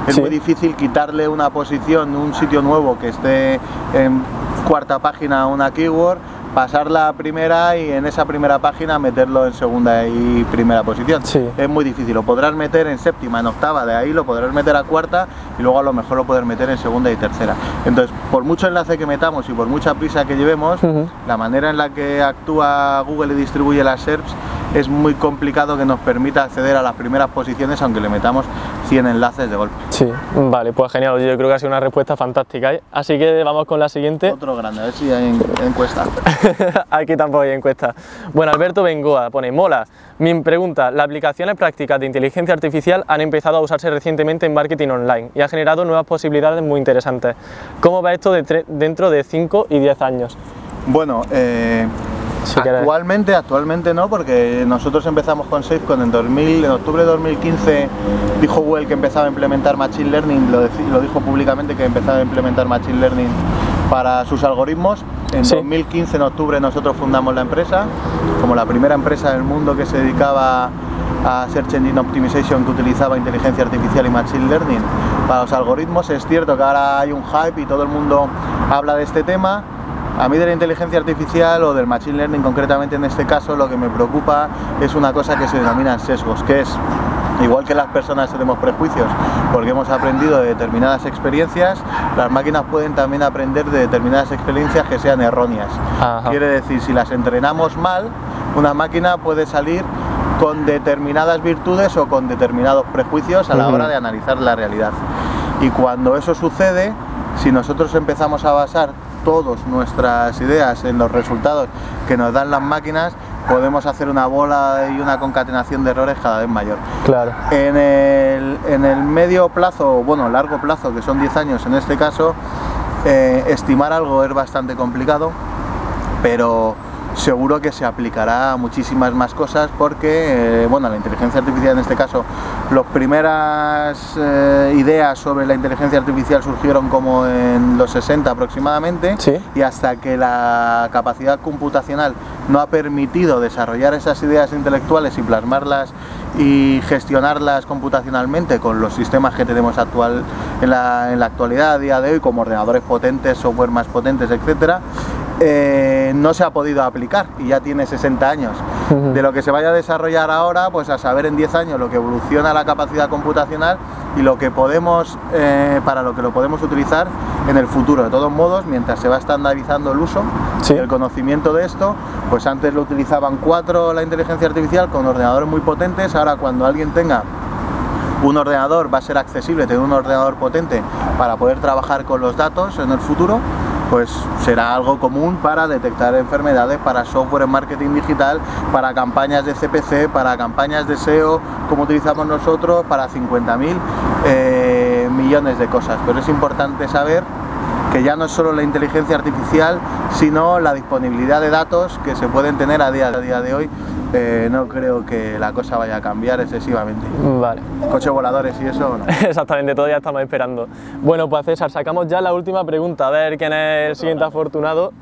Es 0.06 0.14
Sí. 0.14 0.20
muy 0.20 0.30
difícil 0.30 0.74
quitarle 0.74 1.28
una 1.28 1.50
posición, 1.50 2.16
un 2.16 2.34
sitio 2.34 2.62
nuevo 2.62 2.98
que 2.98 3.08
esté 3.08 3.60
en 3.94 4.22
cuarta 4.66 4.98
página 4.98 5.42
a 5.42 5.46
una 5.46 5.70
keyword, 5.70 6.18
pasarla 6.54 7.08
a 7.08 7.12
primera 7.12 7.76
y 7.76 7.90
en 7.92 8.06
esa 8.06 8.24
primera 8.24 8.58
página 8.58 8.98
meterlo 8.98 9.46
en 9.46 9.52
segunda 9.52 10.06
y 10.06 10.44
primera 10.50 10.82
posición. 10.82 11.24
Sí. 11.24 11.46
Es 11.56 11.68
muy 11.68 11.84
difícil, 11.84 12.14
lo 12.14 12.22
podrás 12.22 12.54
meter 12.54 12.86
en 12.86 12.98
séptima, 12.98 13.40
en 13.40 13.46
octava, 13.46 13.86
de 13.86 13.94
ahí 13.94 14.12
lo 14.12 14.24
podrás 14.24 14.52
meter 14.52 14.74
a 14.76 14.82
cuarta 14.82 15.26
y 15.58 15.62
luego 15.62 15.78
a 15.78 15.82
lo 15.82 15.92
mejor 15.92 16.16
lo 16.16 16.24
podrás 16.24 16.44
meter 16.46 16.68
en 16.70 16.78
segunda 16.78 17.10
y 17.10 17.16
tercera. 17.16 17.54
Entonces, 17.84 18.14
por 18.30 18.42
mucho 18.44 18.66
enlace 18.66 18.98
que 18.98 19.06
metamos 19.06 19.48
y 19.48 19.52
por 19.52 19.66
mucha 19.68 19.94
prisa 19.94 20.24
que 20.24 20.36
llevemos, 20.36 20.80
la 21.26 21.36
manera 21.36 21.70
en 21.70 21.76
la 21.76 21.90
que 21.90 22.22
actúa 22.22 23.00
Google 23.06 23.34
y 23.34 23.36
distribuye 23.36 23.84
las 23.84 24.00
SERPs 24.00 24.34
es 24.74 24.88
muy 24.88 25.14
complicado 25.14 25.76
que 25.76 25.84
nos 25.84 25.98
permita 26.00 26.44
acceder 26.44 26.76
a 26.76 26.82
las 26.82 26.92
primeras 26.94 27.28
posiciones 27.30 27.82
aunque 27.82 28.00
le 28.00 28.08
metamos 28.08 28.44
100 28.88 29.06
enlaces 29.06 29.50
de 29.50 29.56
golpe. 29.56 29.74
Sí, 29.90 30.08
vale, 30.36 30.72
pues 30.72 30.92
genial. 30.92 31.18
Yo 31.20 31.36
creo 31.36 31.48
que 31.48 31.54
ha 31.54 31.58
sido 31.58 31.68
una 31.70 31.80
respuesta 31.80 32.16
fantástica. 32.16 32.72
¿eh? 32.74 32.82
Así 32.92 33.18
que 33.18 33.42
vamos 33.42 33.66
con 33.66 33.80
la 33.80 33.88
siguiente. 33.88 34.30
Otro 34.32 34.54
grande, 34.56 34.80
a 34.80 34.84
ver 34.84 34.92
si 34.92 35.10
hay 35.12 35.28
en- 35.28 35.42
encuesta. 35.66 36.04
Aquí 36.90 37.16
tampoco 37.16 37.42
hay 37.42 37.50
encuesta. 37.50 37.94
Bueno, 38.32 38.52
Alberto 38.52 38.82
Bengoa 38.82 39.30
pone, 39.30 39.52
mola. 39.52 39.86
Mi 40.18 40.38
pregunta, 40.40 40.90
las 40.90 41.04
aplicaciones 41.04 41.56
prácticas 41.56 42.00
de 42.00 42.06
inteligencia 42.06 42.54
artificial 42.54 43.04
han 43.06 43.20
empezado 43.20 43.56
a 43.56 43.60
usarse 43.60 43.90
recientemente 43.90 44.46
en 44.46 44.54
marketing 44.54 44.88
online 44.88 45.30
y 45.34 45.40
ha 45.40 45.48
generado 45.48 45.84
nuevas 45.84 46.04
posibilidades 46.04 46.62
muy 46.62 46.78
interesantes. 46.78 47.36
¿Cómo 47.80 48.02
va 48.02 48.12
esto 48.12 48.32
de 48.32 48.64
dentro 48.68 49.10
de 49.10 49.24
5 49.24 49.66
y 49.70 49.78
10 49.78 50.02
años? 50.02 50.36
Bueno, 50.86 51.22
eh, 51.30 51.86
Si 52.44 52.58
actualmente, 52.58 53.34
actualmente 53.34 53.92
no, 53.92 54.08
porque 54.08 54.64
nosotros 54.66 55.04
empezamos 55.06 55.46
con 55.46 55.62
SafeCon 55.62 56.02
en 56.02 56.10
2000, 56.10 56.64
en 56.64 56.70
octubre 56.70 57.02
de 57.02 57.08
2015 57.08 57.88
dijo 58.40 58.60
Google 58.60 58.86
que 58.86 58.94
empezaba 58.94 59.26
a 59.26 59.28
implementar 59.28 59.76
Machine 59.76 60.10
Learning, 60.10 60.50
lo, 60.50 60.62
lo 60.62 61.00
dijo 61.00 61.20
públicamente 61.20 61.76
que 61.76 61.84
empezaba 61.84 62.18
a 62.18 62.22
implementar 62.22 62.66
Machine 62.66 62.98
Learning 62.98 63.28
para 63.90 64.24
sus 64.24 64.42
algoritmos. 64.44 65.04
En 65.32 65.44
Sí. 65.44 65.54
2015, 65.56 66.16
en 66.16 66.22
octubre, 66.22 66.60
nosotros 66.60 66.96
fundamos 66.96 67.34
la 67.34 67.42
empresa, 67.42 67.84
como 68.40 68.54
la 68.54 68.64
primera 68.64 68.94
empresa 68.94 69.32
del 69.32 69.42
mundo 69.42 69.76
que 69.76 69.84
se 69.84 69.98
dedicaba 69.98 70.70
a 71.26 71.46
Search 71.52 71.74
Engine 71.74 72.00
Optimization 72.00 72.64
que 72.64 72.70
utilizaba 72.70 73.18
inteligencia 73.18 73.64
artificial 73.64 74.06
y 74.06 74.10
Machine 74.10 74.48
Learning 74.48 74.80
para 75.28 75.42
los 75.42 75.52
algoritmos. 75.52 76.08
Es 76.08 76.26
cierto 76.26 76.56
que 76.56 76.62
ahora 76.62 77.00
hay 77.00 77.12
un 77.12 77.22
hype 77.24 77.60
y 77.60 77.66
todo 77.66 77.82
el 77.82 77.88
mundo 77.88 78.26
habla 78.70 78.94
de 78.96 79.02
este 79.02 79.22
tema. 79.22 79.62
A 80.18 80.28
mí 80.28 80.38
de 80.38 80.46
la 80.46 80.52
inteligencia 80.52 80.98
artificial 80.98 81.62
o 81.62 81.72
del 81.72 81.86
machine 81.86 82.16
learning 82.18 82.42
concretamente 82.42 82.96
en 82.96 83.04
este 83.04 83.24
caso 83.24 83.56
lo 83.56 83.68
que 83.70 83.76
me 83.76 83.88
preocupa 83.88 84.48
es 84.80 84.94
una 84.94 85.12
cosa 85.12 85.36
que 85.38 85.48
se 85.48 85.56
denominan 85.58 85.98
sesgos, 86.00 86.42
que 86.42 86.60
es 86.60 86.68
igual 87.42 87.64
que 87.64 87.74
las 87.74 87.86
personas 87.86 88.30
tenemos 88.30 88.58
prejuicios 88.58 89.06
porque 89.52 89.70
hemos 89.70 89.88
aprendido 89.88 90.40
de 90.40 90.48
determinadas 90.48 91.04
experiencias, 91.06 91.78
las 92.16 92.30
máquinas 92.30 92.64
pueden 92.70 92.94
también 92.94 93.22
aprender 93.22 93.64
de 93.66 93.80
determinadas 93.80 94.30
experiencias 94.32 94.86
que 94.88 94.98
sean 94.98 95.20
erróneas. 95.20 95.68
Ajá. 96.00 96.30
Quiere 96.30 96.46
decir, 96.46 96.80
si 96.80 96.92
las 96.92 97.10
entrenamos 97.10 97.76
mal, 97.76 98.08
una 98.56 98.74
máquina 98.74 99.16
puede 99.16 99.46
salir 99.46 99.84
con 100.38 100.64
determinadas 100.64 101.42
virtudes 101.42 101.96
o 101.96 102.08
con 102.08 102.28
determinados 102.28 102.86
prejuicios 102.92 103.50
a 103.50 103.54
la 103.54 103.68
hora 103.68 103.88
de 103.88 103.94
analizar 103.94 104.38
la 104.38 104.56
realidad. 104.56 104.92
Y 105.60 105.68
cuando 105.68 106.16
eso 106.16 106.34
sucede, 106.34 106.94
si 107.42 107.52
nosotros 107.52 107.94
empezamos 107.94 108.44
a 108.44 108.52
basar 108.52 108.92
todas 109.24 109.66
nuestras 109.66 110.40
ideas 110.40 110.84
en 110.84 110.96
los 110.96 111.12
resultados 111.12 111.68
que 112.08 112.16
nos 112.16 112.32
dan 112.32 112.50
las 112.50 112.62
máquinas, 112.62 113.14
podemos 113.48 113.86
hacer 113.86 114.08
una 114.08 114.26
bola 114.26 114.88
y 114.96 115.00
una 115.00 115.18
concatenación 115.18 115.84
de 115.84 115.90
errores 115.90 116.16
cada 116.22 116.38
vez 116.38 116.48
mayor. 116.48 116.76
Claro. 117.04 117.32
En 117.50 117.76
el, 117.76 118.58
en 118.68 118.84
el 118.84 119.02
medio 119.02 119.48
plazo, 119.48 120.02
bueno, 120.04 120.28
largo 120.28 120.58
plazo, 120.60 120.94
que 120.94 121.02
son 121.02 121.20
10 121.20 121.36
años 121.36 121.66
en 121.66 121.74
este 121.74 121.96
caso, 121.96 122.34
eh, 123.04 123.44
estimar 123.48 123.92
algo 123.92 124.22
es 124.24 124.32
bastante 124.32 124.76
complicado, 124.76 125.32
pero 126.22 126.74
seguro 127.14 127.60
que 127.60 127.72
se 127.72 127.84
aplicará 127.84 128.52
a 128.52 128.56
muchísimas 128.56 129.12
más 129.12 129.34
cosas 129.34 129.68
porque, 129.76 130.62
eh, 130.62 130.66
bueno, 130.70 130.88
la 130.88 130.94
inteligencia 130.96 131.40
artificial 131.40 131.72
en 131.72 131.78
este 131.80 131.96
caso, 131.96 132.24
las 132.70 132.84
primeras 132.86 134.14
eh, 134.16 134.74
ideas 134.76 135.18
sobre 135.18 135.44
la 135.44 135.54
inteligencia 135.54 135.98
artificial 135.98 136.40
surgieron 136.42 136.88
como 136.88 137.26
en 137.26 137.76
los 137.76 137.90
60 137.90 138.30
aproximadamente 138.30 139.16
Sí. 139.18 139.36
y 139.56 139.62
hasta 139.62 139.96
que 139.96 140.16
la 140.16 140.88
capacidad 140.92 141.40
computacional 141.40 142.14
no 142.50 142.60
ha 142.60 142.66
permitido 142.66 143.40
desarrollar 143.40 143.94
esas 143.94 144.22
ideas 144.22 144.52
intelectuales 144.52 145.16
y 145.18 145.22
plasmarlas 145.22 145.92
y 146.38 146.80
gestionarlas 146.86 147.66
computacionalmente 147.66 148.58
con 148.58 148.80
los 148.80 148.94
sistemas 148.94 149.34
que 149.34 149.44
tenemos 149.44 149.78
actual 149.78 150.22
en 150.60 150.70
la, 150.70 151.12
en 151.12 151.20
la 151.20 151.26
actualidad 151.26 151.74
a 151.74 151.78
día 151.78 152.00
de 152.00 152.12
hoy 152.12 152.20
como 152.20 152.42
ordenadores 152.42 152.82
potentes, 152.82 153.38
software 153.38 153.70
más 153.70 153.86
potentes, 153.86 154.30
etcétera, 154.30 154.80
eh, 155.42 156.12
no 156.14 156.34
se 156.34 156.44
ha 156.44 156.50
podido 156.50 156.82
aplicar 156.82 157.26
y 157.38 157.48
ya 157.48 157.60
tiene 157.60 157.86
60 157.86 158.28
años. 158.28 158.52
De 159.14 159.22
lo 159.22 159.32
que 159.32 159.40
se 159.40 159.50
vaya 159.50 159.68
a 159.68 159.72
desarrollar 159.72 160.30
ahora, 160.30 160.68
pues 160.70 160.90
a 160.90 160.98
saber 160.98 161.24
en 161.24 161.36
10 161.36 161.54
años 161.54 161.80
lo 161.80 161.88
que 161.88 161.96
evoluciona 161.96 162.52
la 162.52 162.64
capacidad 162.64 163.08
computacional 163.08 163.78
y 164.18 164.22
lo 164.22 164.36
que 164.36 164.50
podemos, 164.50 165.16
eh, 165.32 165.80
para 165.84 166.02
lo 166.02 166.14
que 166.14 166.22
lo 166.22 166.32
podemos 166.32 166.60
utilizar 166.60 167.06
en 167.50 167.56
el 167.56 167.66
futuro. 167.66 168.04
De 168.04 168.10
todos 168.10 168.30
modos, 168.30 168.64
mientras 168.64 169.00
se 169.00 169.08
va 169.08 169.18
estandarizando 169.18 169.92
el 169.92 169.98
uso 169.98 170.22
Sí. 170.62 170.74
el 170.74 170.88
conocimiento 170.88 171.52
de 171.52 171.64
esto, 171.64 171.96
pues 172.30 172.46
antes 172.46 172.72
lo 172.72 172.82
utilizaban 172.82 173.36
cuatro 173.38 173.92
la 173.92 174.02
inteligencia 174.02 174.46
artificial 174.46 174.88
con 174.88 175.06
ordenadores 175.06 175.48
muy 175.48 175.60
potentes, 175.60 176.14
ahora 176.14 176.36
cuando 176.36 176.64
alguien 176.64 176.90
tenga 176.92 177.22
un 178.22 178.36
ordenador 178.36 178.92
va 178.92 178.98
a 178.98 179.00
ser 179.00 179.16
accesible 179.18 179.66
tener 179.66 179.82
un 179.82 179.92
ordenador 179.92 180.34
potente 180.36 180.82
para 181.18 181.36
poder 181.36 181.58
trabajar 181.58 182.04
con 182.04 182.20
los 182.20 182.36
datos 182.36 182.78
en 182.78 182.92
el 182.92 182.98
futuro, 182.98 183.40
pues 183.90 184.10
será 184.44 184.74
algo 184.74 185.00
común 185.00 185.38
para 185.42 185.66
detectar 185.66 186.14
enfermedades, 186.14 186.78
para 186.78 187.04
software 187.04 187.42
en 187.42 187.50
marketing 187.50 187.94
digital, 187.94 188.38
para 188.72 188.94
campañas 188.94 189.44
de 189.44 189.54
CPC, 189.54 190.08
para 190.12 190.36
campañas 190.36 190.86
de 190.86 190.96
SEO, 190.96 191.40
como 191.68 191.82
utilizamos 191.84 192.26
nosotros, 192.26 192.84
para 192.88 193.08
50.000 193.08 193.76
eh, 194.26 195.08
millones 195.10 195.58
de 195.58 195.66
cosas. 195.66 195.98
Pero 196.06 196.20
es 196.20 196.28
importante 196.28 196.86
saber 196.86 197.24
que 197.92 198.02
ya 198.02 198.16
no 198.16 198.26
es 198.26 198.30
solo 198.30 198.52
la 198.52 198.62
inteligencia 198.62 199.16
artificial, 199.16 199.78
sino 200.12 200.60
la 200.60 200.74
disponibilidad 200.74 201.40
de 201.40 201.50
datos 201.50 201.98
que 202.04 202.14
se 202.14 202.28
pueden 202.28 202.56
tener 202.56 202.82
a 202.82 202.90
día, 202.90 203.08
a 203.08 203.20
día 203.20 203.40
de 203.40 203.54
hoy. 203.54 203.70
Eh, 204.12 204.48
no 204.50 204.66
creo 204.66 205.06
que 205.06 205.38
la 205.38 205.52
cosa 205.52 205.78
vaya 205.78 205.96
a 205.96 206.00
cambiar 206.00 206.40
excesivamente. 206.40 207.06
Vale. 207.40 207.62
Coches 207.90 208.10
voladores 208.10 208.54
y 208.60 208.66
eso, 208.66 208.98
no. 208.98 209.04
Exactamente, 209.28 209.74
todavía 209.74 209.98
estamos 209.98 210.22
esperando. 210.22 210.68
Bueno, 211.00 211.28
pues 211.28 211.44
César, 211.44 211.70
sacamos 211.70 212.08
ya 212.08 212.20
la 212.20 212.32
última 212.32 212.64
pregunta, 212.64 213.06
a 213.06 213.10
ver 213.10 213.38
quién 213.38 213.52
es 213.52 213.90
el 213.90 213.96
siguiente 213.96 214.24
afortunado. 214.24 214.92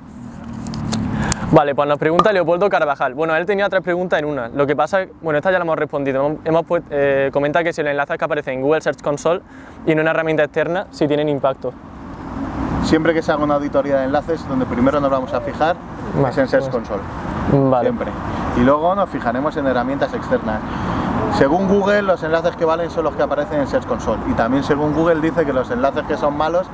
Vale, 1.50 1.74
pues 1.74 1.88
nos 1.88 1.98
pregunta 1.98 2.30
Leopoldo 2.30 2.68
Carvajal. 2.68 3.14
Bueno, 3.14 3.34
él 3.34 3.46
tenía 3.46 3.70
tres 3.70 3.82
preguntas 3.82 4.18
en 4.18 4.26
una. 4.26 4.48
Lo 4.48 4.66
que 4.66 4.76
pasa, 4.76 5.06
bueno, 5.22 5.38
esta 5.38 5.50
ya 5.50 5.58
la 5.58 5.64
hemos 5.64 5.78
respondido. 5.78 6.36
Hemos, 6.44 6.64
eh, 6.90 7.30
comenta 7.32 7.64
que 7.64 7.72
si 7.72 7.82
los 7.82 7.90
enlaces 7.90 8.18
que 8.18 8.24
aparecen 8.26 8.54
en 8.54 8.62
Google 8.62 8.82
Search 8.82 9.00
Console 9.00 9.40
y 9.86 9.92
en 9.92 10.00
una 10.00 10.10
herramienta 10.10 10.44
externa, 10.44 10.86
si 10.90 11.08
tienen 11.08 11.30
impacto. 11.30 11.72
Siempre 12.88 13.12
que 13.12 13.20
se 13.20 13.30
haga 13.30 13.44
una 13.44 13.56
auditoría 13.56 13.98
de 13.98 14.04
enlaces, 14.06 14.48
donde 14.48 14.64
primero 14.64 14.98
nos 14.98 15.10
vamos 15.10 15.34
a 15.34 15.42
fijar 15.42 15.76
Vale, 16.14 16.30
es 16.30 16.38
en 16.38 16.48
Search 16.48 16.70
pues. 16.70 16.88
Console. 16.88 17.02
Vale. 17.68 17.84
Siempre. 17.84 18.10
Y 18.56 18.60
luego 18.60 18.94
nos 18.94 19.10
fijaremos 19.10 19.54
en 19.58 19.66
herramientas 19.66 20.14
externas. 20.14 20.58
Según 21.36 21.68
Google, 21.68 22.00
los 22.00 22.22
enlaces 22.22 22.56
que 22.56 22.64
valen 22.64 22.90
son 22.90 23.04
los 23.04 23.14
que 23.14 23.22
aparecen 23.22 23.60
en 23.60 23.66
Search 23.66 23.84
Console. 23.84 24.22
Y 24.30 24.32
también 24.32 24.64
según 24.64 24.94
Google 24.94 25.20
dice 25.20 25.44
que 25.44 25.52
los 25.52 25.70
enlaces 25.70 26.02
que 26.06 26.16
son 26.16 26.34
malos 26.38 26.66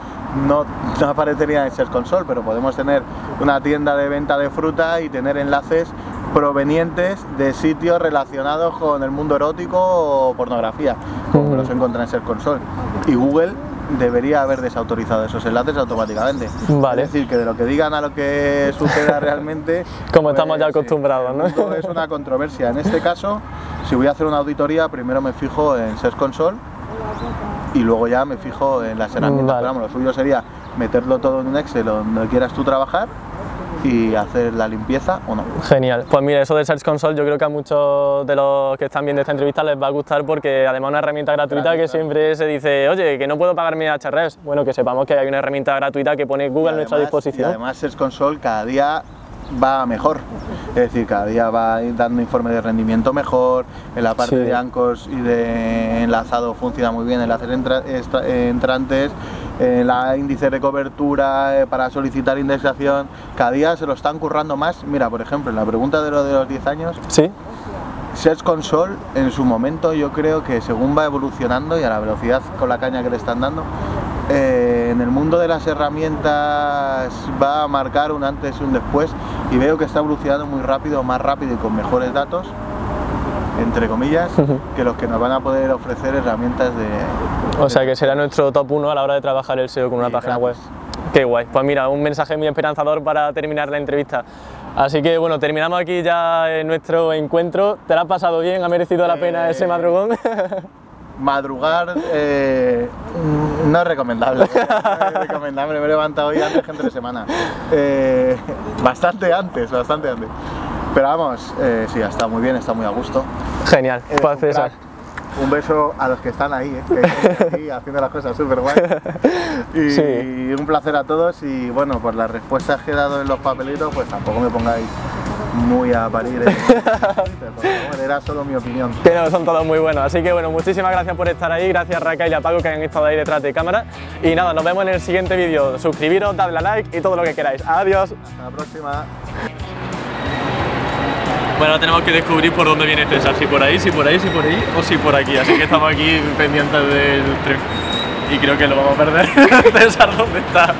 no, 0.46 0.64
no 1.00 1.09
aparecerían 1.09 1.66
en 1.66 1.72
Search 1.72 1.90
Console, 1.90 2.24
pero 2.29 2.42
podemos 2.42 2.77
tener 2.77 3.03
una 3.40 3.61
tienda 3.61 3.96
de 3.96 4.09
venta 4.09 4.38
de 4.38 4.50
fruta 4.50 5.00
y 5.00 5.09
tener 5.09 5.37
enlaces 5.37 5.88
provenientes 6.33 7.27
de 7.38 7.53
sitios 7.55 8.00
relacionados 8.00 8.77
con 8.79 9.03
el 9.03 9.11
mundo 9.11 9.35
erótico 9.35 9.79
o 9.81 10.35
pornografía, 10.35 10.94
como 11.33 11.57
los 11.57 11.68
encuentra 11.70 12.05
en 12.05 12.09
Search 12.09 12.24
Console. 12.24 12.61
Y 13.09 13.16
Google 13.16 13.55
debería 13.99 14.42
haber 14.42 14.61
desautorizado 14.61 15.25
esos 15.25 15.44
enlaces 15.44 15.77
automáticamente. 15.77 16.49
Vale. 16.68 17.03
Es 17.03 17.12
decir, 17.12 17.29
que 17.29 17.37
de 17.37 17.44
lo 17.44 17.57
que 17.57 17.64
digan 17.64 17.94
a 17.94 18.01
lo 18.01 18.14
que 18.14 18.73
suceda 18.77 19.20
realmente. 19.20 19.85
Como 20.12 20.31
estamos 20.31 20.59
ya 20.59 20.66
sí, 20.66 20.70
acostumbrados, 20.70 21.35
¿no? 21.35 21.75
Es 21.75 21.85
una 21.85 22.09
controversia. 22.09 22.70
En 22.70 22.79
este 22.79 23.01
caso, 23.01 23.40
si 23.88 23.94
voy 23.94 24.07
a 24.07 24.12
hacer 24.12 24.27
una 24.27 24.38
auditoría, 24.38 24.88
primero 24.88 25.20
me 25.20 25.33
fijo 25.33 25.77
en 25.77 25.97
Search 25.99 26.16
Console 26.16 26.57
y 27.75 27.81
luego 27.81 28.09
ya 28.09 28.25
me 28.25 28.37
fijo 28.37 28.85
en 28.85 28.99
las 28.99 29.14
herramientas. 29.14 29.57
Vale. 29.57 29.61
Pero 29.61 29.75
vamos, 29.75 29.92
lo 29.92 29.99
suyo 29.99 30.12
sería 30.12 30.42
meterlo 30.79 31.18
todo 31.18 31.40
en 31.40 31.49
un 31.49 31.57
Excel 31.57 31.85
donde 31.85 32.27
quieras 32.29 32.53
tú 32.53 32.64
trabajar 32.64 33.09
y 33.85 34.14
hacer 34.14 34.55
la 34.55 34.66
limpieza 34.66 35.20
o 35.29 35.35
no. 35.37 35.44
Genial. 35.62 36.05
Pues 36.11 36.23
mira, 36.23 36.40
eso 36.40 36.57
de 36.57 36.64
Search 36.64 36.83
Console 36.83 37.14
yo 37.14 37.23
creo 37.25 37.37
que 37.38 37.44
a 37.44 37.49
muchos 37.51 38.27
de 38.27 38.35
los 38.35 38.77
que 38.79 38.87
están 38.87 39.05
viendo 39.05 39.20
esta 39.20 39.33
entrevista 39.33 39.62
les 39.62 39.81
va 39.81 39.88
a 39.88 39.90
gustar 39.90 40.25
porque 40.25 40.66
además 40.66 40.88
una 40.88 40.99
herramienta 41.01 41.33
gratuita 41.33 41.77
que 41.77 41.87
siempre 41.87 42.35
se 42.35 42.47
dice, 42.47 42.88
oye, 42.88 43.18
que 43.18 43.27
no 43.27 43.37
puedo 43.37 43.55
pagar 43.55 43.77
mi 43.77 43.85
HRS. 43.87 44.38
Bueno, 44.42 44.64
que 44.64 44.73
sepamos 44.73 45.07
que 45.07 45.14
hay 45.18 45.29
una 45.29 45.38
herramienta 45.38 45.77
gratuita 45.77 46.16
que 46.16 46.27
pone 46.27 46.49
Google 46.49 46.70
a 46.70 46.77
nuestra 46.77 46.99
disposición. 46.99 47.42
Y 47.42 47.44
además 47.53 47.77
Search 47.77 47.97
Console 47.97 48.38
cada 48.40 48.64
día 48.64 49.03
va 49.62 49.85
mejor. 49.85 50.20
Es 50.70 50.75
decir, 50.75 51.07
cada 51.07 51.27
día 51.27 51.51
va 51.51 51.83
dando 51.83 52.23
informe 52.23 52.51
de 52.51 52.62
rendimiento 52.62 53.12
mejor, 53.12 53.66
en 53.94 54.03
la 54.03 54.14
parte 54.14 54.37
Sí. 54.37 54.42
de 54.42 54.55
anchors 54.55 55.07
y 55.12 55.16
de 55.20 56.03
enlazado 56.05 56.55
funciona 56.55 56.90
muy 56.90 57.05
bien, 57.05 57.20
enlaces 57.20 57.49
entrantes, 57.51 59.12
en 59.59 59.87
la 59.87 60.17
índice 60.17 60.51
de 60.51 60.61
cobertura 60.61 61.61
eh, 61.61 61.67
para 61.67 61.90
solicitar 61.90 62.38
indexación, 62.38 63.07
cada 63.37 63.53
día 63.53 63.77
se 63.77 63.87
lo 63.87 63.93
están 63.93 64.19
currando 64.19 64.57
más. 64.57 64.85
Mira, 64.85 65.09
por 65.11 65.21
ejemplo, 65.21 65.51
en 65.51 65.57
la 65.57 65.64
pregunta 65.64 66.03
de 66.03 66.11
lo 66.11 66.25
de 66.25 66.33
los 66.33 66.49
10 66.49 66.67
años, 66.67 66.97
Sí, 67.09 67.31
Search 68.14 68.43
Console 68.43 68.95
en 69.14 69.31
su 69.33 69.45
momento 69.45 69.93
yo 69.93 70.12
creo 70.12 70.45
que 70.45 70.61
según 70.61 70.97
va 70.97 71.05
evolucionando 71.05 71.79
y 71.79 71.83
a 71.83 71.88
la 71.88 71.99
velocidad 71.99 72.43
con 72.59 72.69
la 72.69 72.79
caña 72.79 73.03
que 73.03 73.11
le 73.11 73.17
están 73.17 73.40
dando, 73.40 73.64
eh, 74.31 74.90
en 74.93 75.01
el 75.01 75.09
mundo 75.09 75.38
de 75.38 75.49
las 75.49 75.67
herramientas 75.67 77.12
va 77.43 77.64
a 77.64 77.69
marcar 77.69 78.12
un 78.12 78.25
antes 78.25 78.55
y 78.61 78.64
un 78.64 78.73
después 78.73 79.11
y 79.51 79.59
veo 79.59 79.77
que 79.77 79.85
está 79.85 79.99
evolucionando 79.99 80.47
muy 80.47 80.62
rápido, 80.62 81.03
más 81.03 81.21
rápido 81.21 81.55
y 81.55 81.57
con 81.57 81.75
mejores 81.75 82.12
datos, 82.14 82.47
entre 83.61 83.88
comillas, 83.88 84.31
que 84.77 84.85
los 84.85 84.97
que 84.97 85.07
nos 85.07 85.21
van 85.21 85.33
a 85.33 85.40
poder 85.40 85.71
ofrecer 85.71 86.14
herramientas 86.14 86.71
de... 86.77 86.87
o 87.62 87.69
sea 87.69 87.85
que 87.85 87.95
será 87.97 88.14
nuestro 88.14 88.51
top 88.53 88.71
1 88.73 88.90
a 88.90 88.95
la 88.95 89.03
hora 89.05 89.14
de 89.14 89.21
trabajar 89.21 89.59
el 89.59 89.69
SEO 89.69 89.88
con 89.90 89.99
una 89.99 90.09
Sí, 90.09 90.12
página 90.12 90.37
web. 90.38 90.57
Qué 91.12 91.25
guay. 91.25 91.47
Pues 91.53 91.64
mira, 91.64 91.88
un 91.88 92.03
mensaje 92.03 92.37
muy 92.37 92.47
esperanzador 92.49 93.03
para 93.05 93.33
terminar 93.33 93.69
la 93.69 93.79
entrevista. 93.79 94.25
Así 94.77 95.01
que 95.03 95.17
bueno, 95.19 95.38
terminamos 95.38 95.79
aquí 95.81 96.03
ya 96.03 96.51
eh, 96.51 96.64
nuestro 96.64 97.12
encuentro. 97.12 97.79
¿Te 97.87 97.95
lo 97.95 98.01
has 98.01 98.07
pasado 98.07 98.40
bien? 98.40 98.64
¿Ha 98.64 98.69
merecido 98.69 99.07
la 99.07 99.17
pena 99.17 99.47
Eh, 99.49 99.53
ese 99.53 99.67
madrugón? 99.69 100.11
Madrugar 101.21 101.95
eh, 102.12 102.88
no 103.67 103.79
es 103.81 103.87
recomendable. 103.87 104.47
No 105.01 105.07
es 105.07 105.14
recomendable. 105.29 105.79
Me 105.79 105.85
he 105.85 105.88
levantado 105.88 106.29
hoy 106.29 106.43
antes 106.43 106.62
que 106.62 106.71
entre 106.73 106.90
semana. 106.90 107.25
Eh, 107.71 108.37
bastante 108.83 109.33
antes, 109.33 109.71
bastante 109.71 110.09
antes. 110.11 110.29
Pero 110.95 111.09
vamos, 111.09 111.53
eh, 111.61 111.87
sí, 111.93 112.01
está 112.01 112.27
muy 112.29 112.41
bien, 112.41 112.57
está 112.57 112.73
muy 112.73 112.87
a 112.87 112.91
gusto. 112.91 113.25
Genial. 113.67 114.01
Eres 114.09 114.21
Pues 114.21 114.43
un 114.43 114.51
crack. 114.51 114.73
Un 115.43 115.51
beso 115.51 115.93
a 115.99 116.07
los 116.07 116.21
que 116.21 116.29
están 116.29 116.53
ahí, 116.53 116.69
¿eh? 116.69 116.83
que 116.87 117.01
están 117.01 117.49
aquí 117.55 117.69
haciendo 117.71 118.01
las 118.01 118.11
cosas 118.11 118.37
súper 118.37 118.61
guay. 118.61 118.77
Y 119.75 119.91
Sí. 119.91 120.55
un 120.57 120.65
placer 120.67 120.95
a 120.95 121.03
todos. 121.03 121.43
Y 121.43 121.71
bueno, 121.71 121.99
por 121.99 122.15
las 122.15 122.31
respuestas 122.31 122.81
que 122.83 122.93
he 122.93 122.95
dado 122.95 123.21
en 123.21 123.27
los 123.27 123.41
papelitos, 123.41 123.93
pues 123.93 124.09
tampoco 124.09 124.39
me 124.39 124.49
pongáis 124.49 124.87
muy 125.55 125.93
a 125.93 126.09
parir. 126.09 126.45
¿eh? 126.47 126.57
Era 128.05 128.21
solo 128.21 128.45
mi 128.45 128.55
opinión. 128.55 128.93
Que 129.03 129.13
no, 129.15 129.29
son 129.31 129.45
todos 129.45 129.65
muy 129.67 129.81
buenos. 129.81 130.05
Así 130.05 130.23
que 130.23 130.33
bueno, 130.33 130.53
muchísimas 130.53 130.93
gracias 130.93 131.17
por 131.17 131.29
estar 131.29 131.51
ahí. 131.51 131.69
Gracias 131.69 132.01
Raquel 132.01 132.31
y 132.31 132.35
a 132.35 132.41
Paco 132.41 132.59
que 132.59 132.69
han 132.69 132.83
estado 132.83 133.07
ahí 133.07 133.17
detrás 133.17 133.43
de 133.43 133.53
cámara. 133.53 133.87
Y 134.23 134.37
nada, 134.37 134.53
nos 134.53 134.63
vemos 134.65 134.83
en 134.85 134.91
el 134.91 135.01
siguiente 135.01 135.35
vídeo. 135.37 135.77
Suscribiros, 135.81 136.37
dadle 136.37 136.59
a 136.59 136.63
like 136.63 136.97
y 136.97 137.01
todo 137.01 137.17
lo 137.17 137.25
que 137.25 137.35
queráis. 137.35 137.61
Adiós. 137.67 138.13
Hasta 138.23 138.43
la 138.45 138.51
próxima. 138.51 139.05
Bueno, 141.64 141.81
tenemos 141.81 142.03
que 142.03 142.12
descubrir 142.12 142.53
por 142.53 142.66
dónde 142.66 142.85
viene 142.85 143.07
César, 143.07 143.35
si 143.38 143.46
por 143.46 143.62
ahí, 143.62 143.79
si 143.79 143.90
por 143.90 144.07
ahí, 144.07 144.20
si 144.20 144.29
por 144.29 144.44
ahí 144.44 144.62
o 144.77 144.83
si 144.83 144.98
por 144.98 145.16
aquí. 145.16 145.35
Así 145.38 145.57
que 145.57 145.62
estamos 145.62 145.90
aquí 145.90 146.20
pendientes 146.37 146.88
del 146.88 147.22
tren. 147.42 147.57
Y 148.31 148.37
creo 148.37 148.59
que 148.59 148.68
lo 148.68 148.77
vamos 148.77 148.92
a 148.92 148.96
perder. 149.03 149.27
César, 149.72 150.14
¿dónde 150.14 150.40
está? 150.40 150.74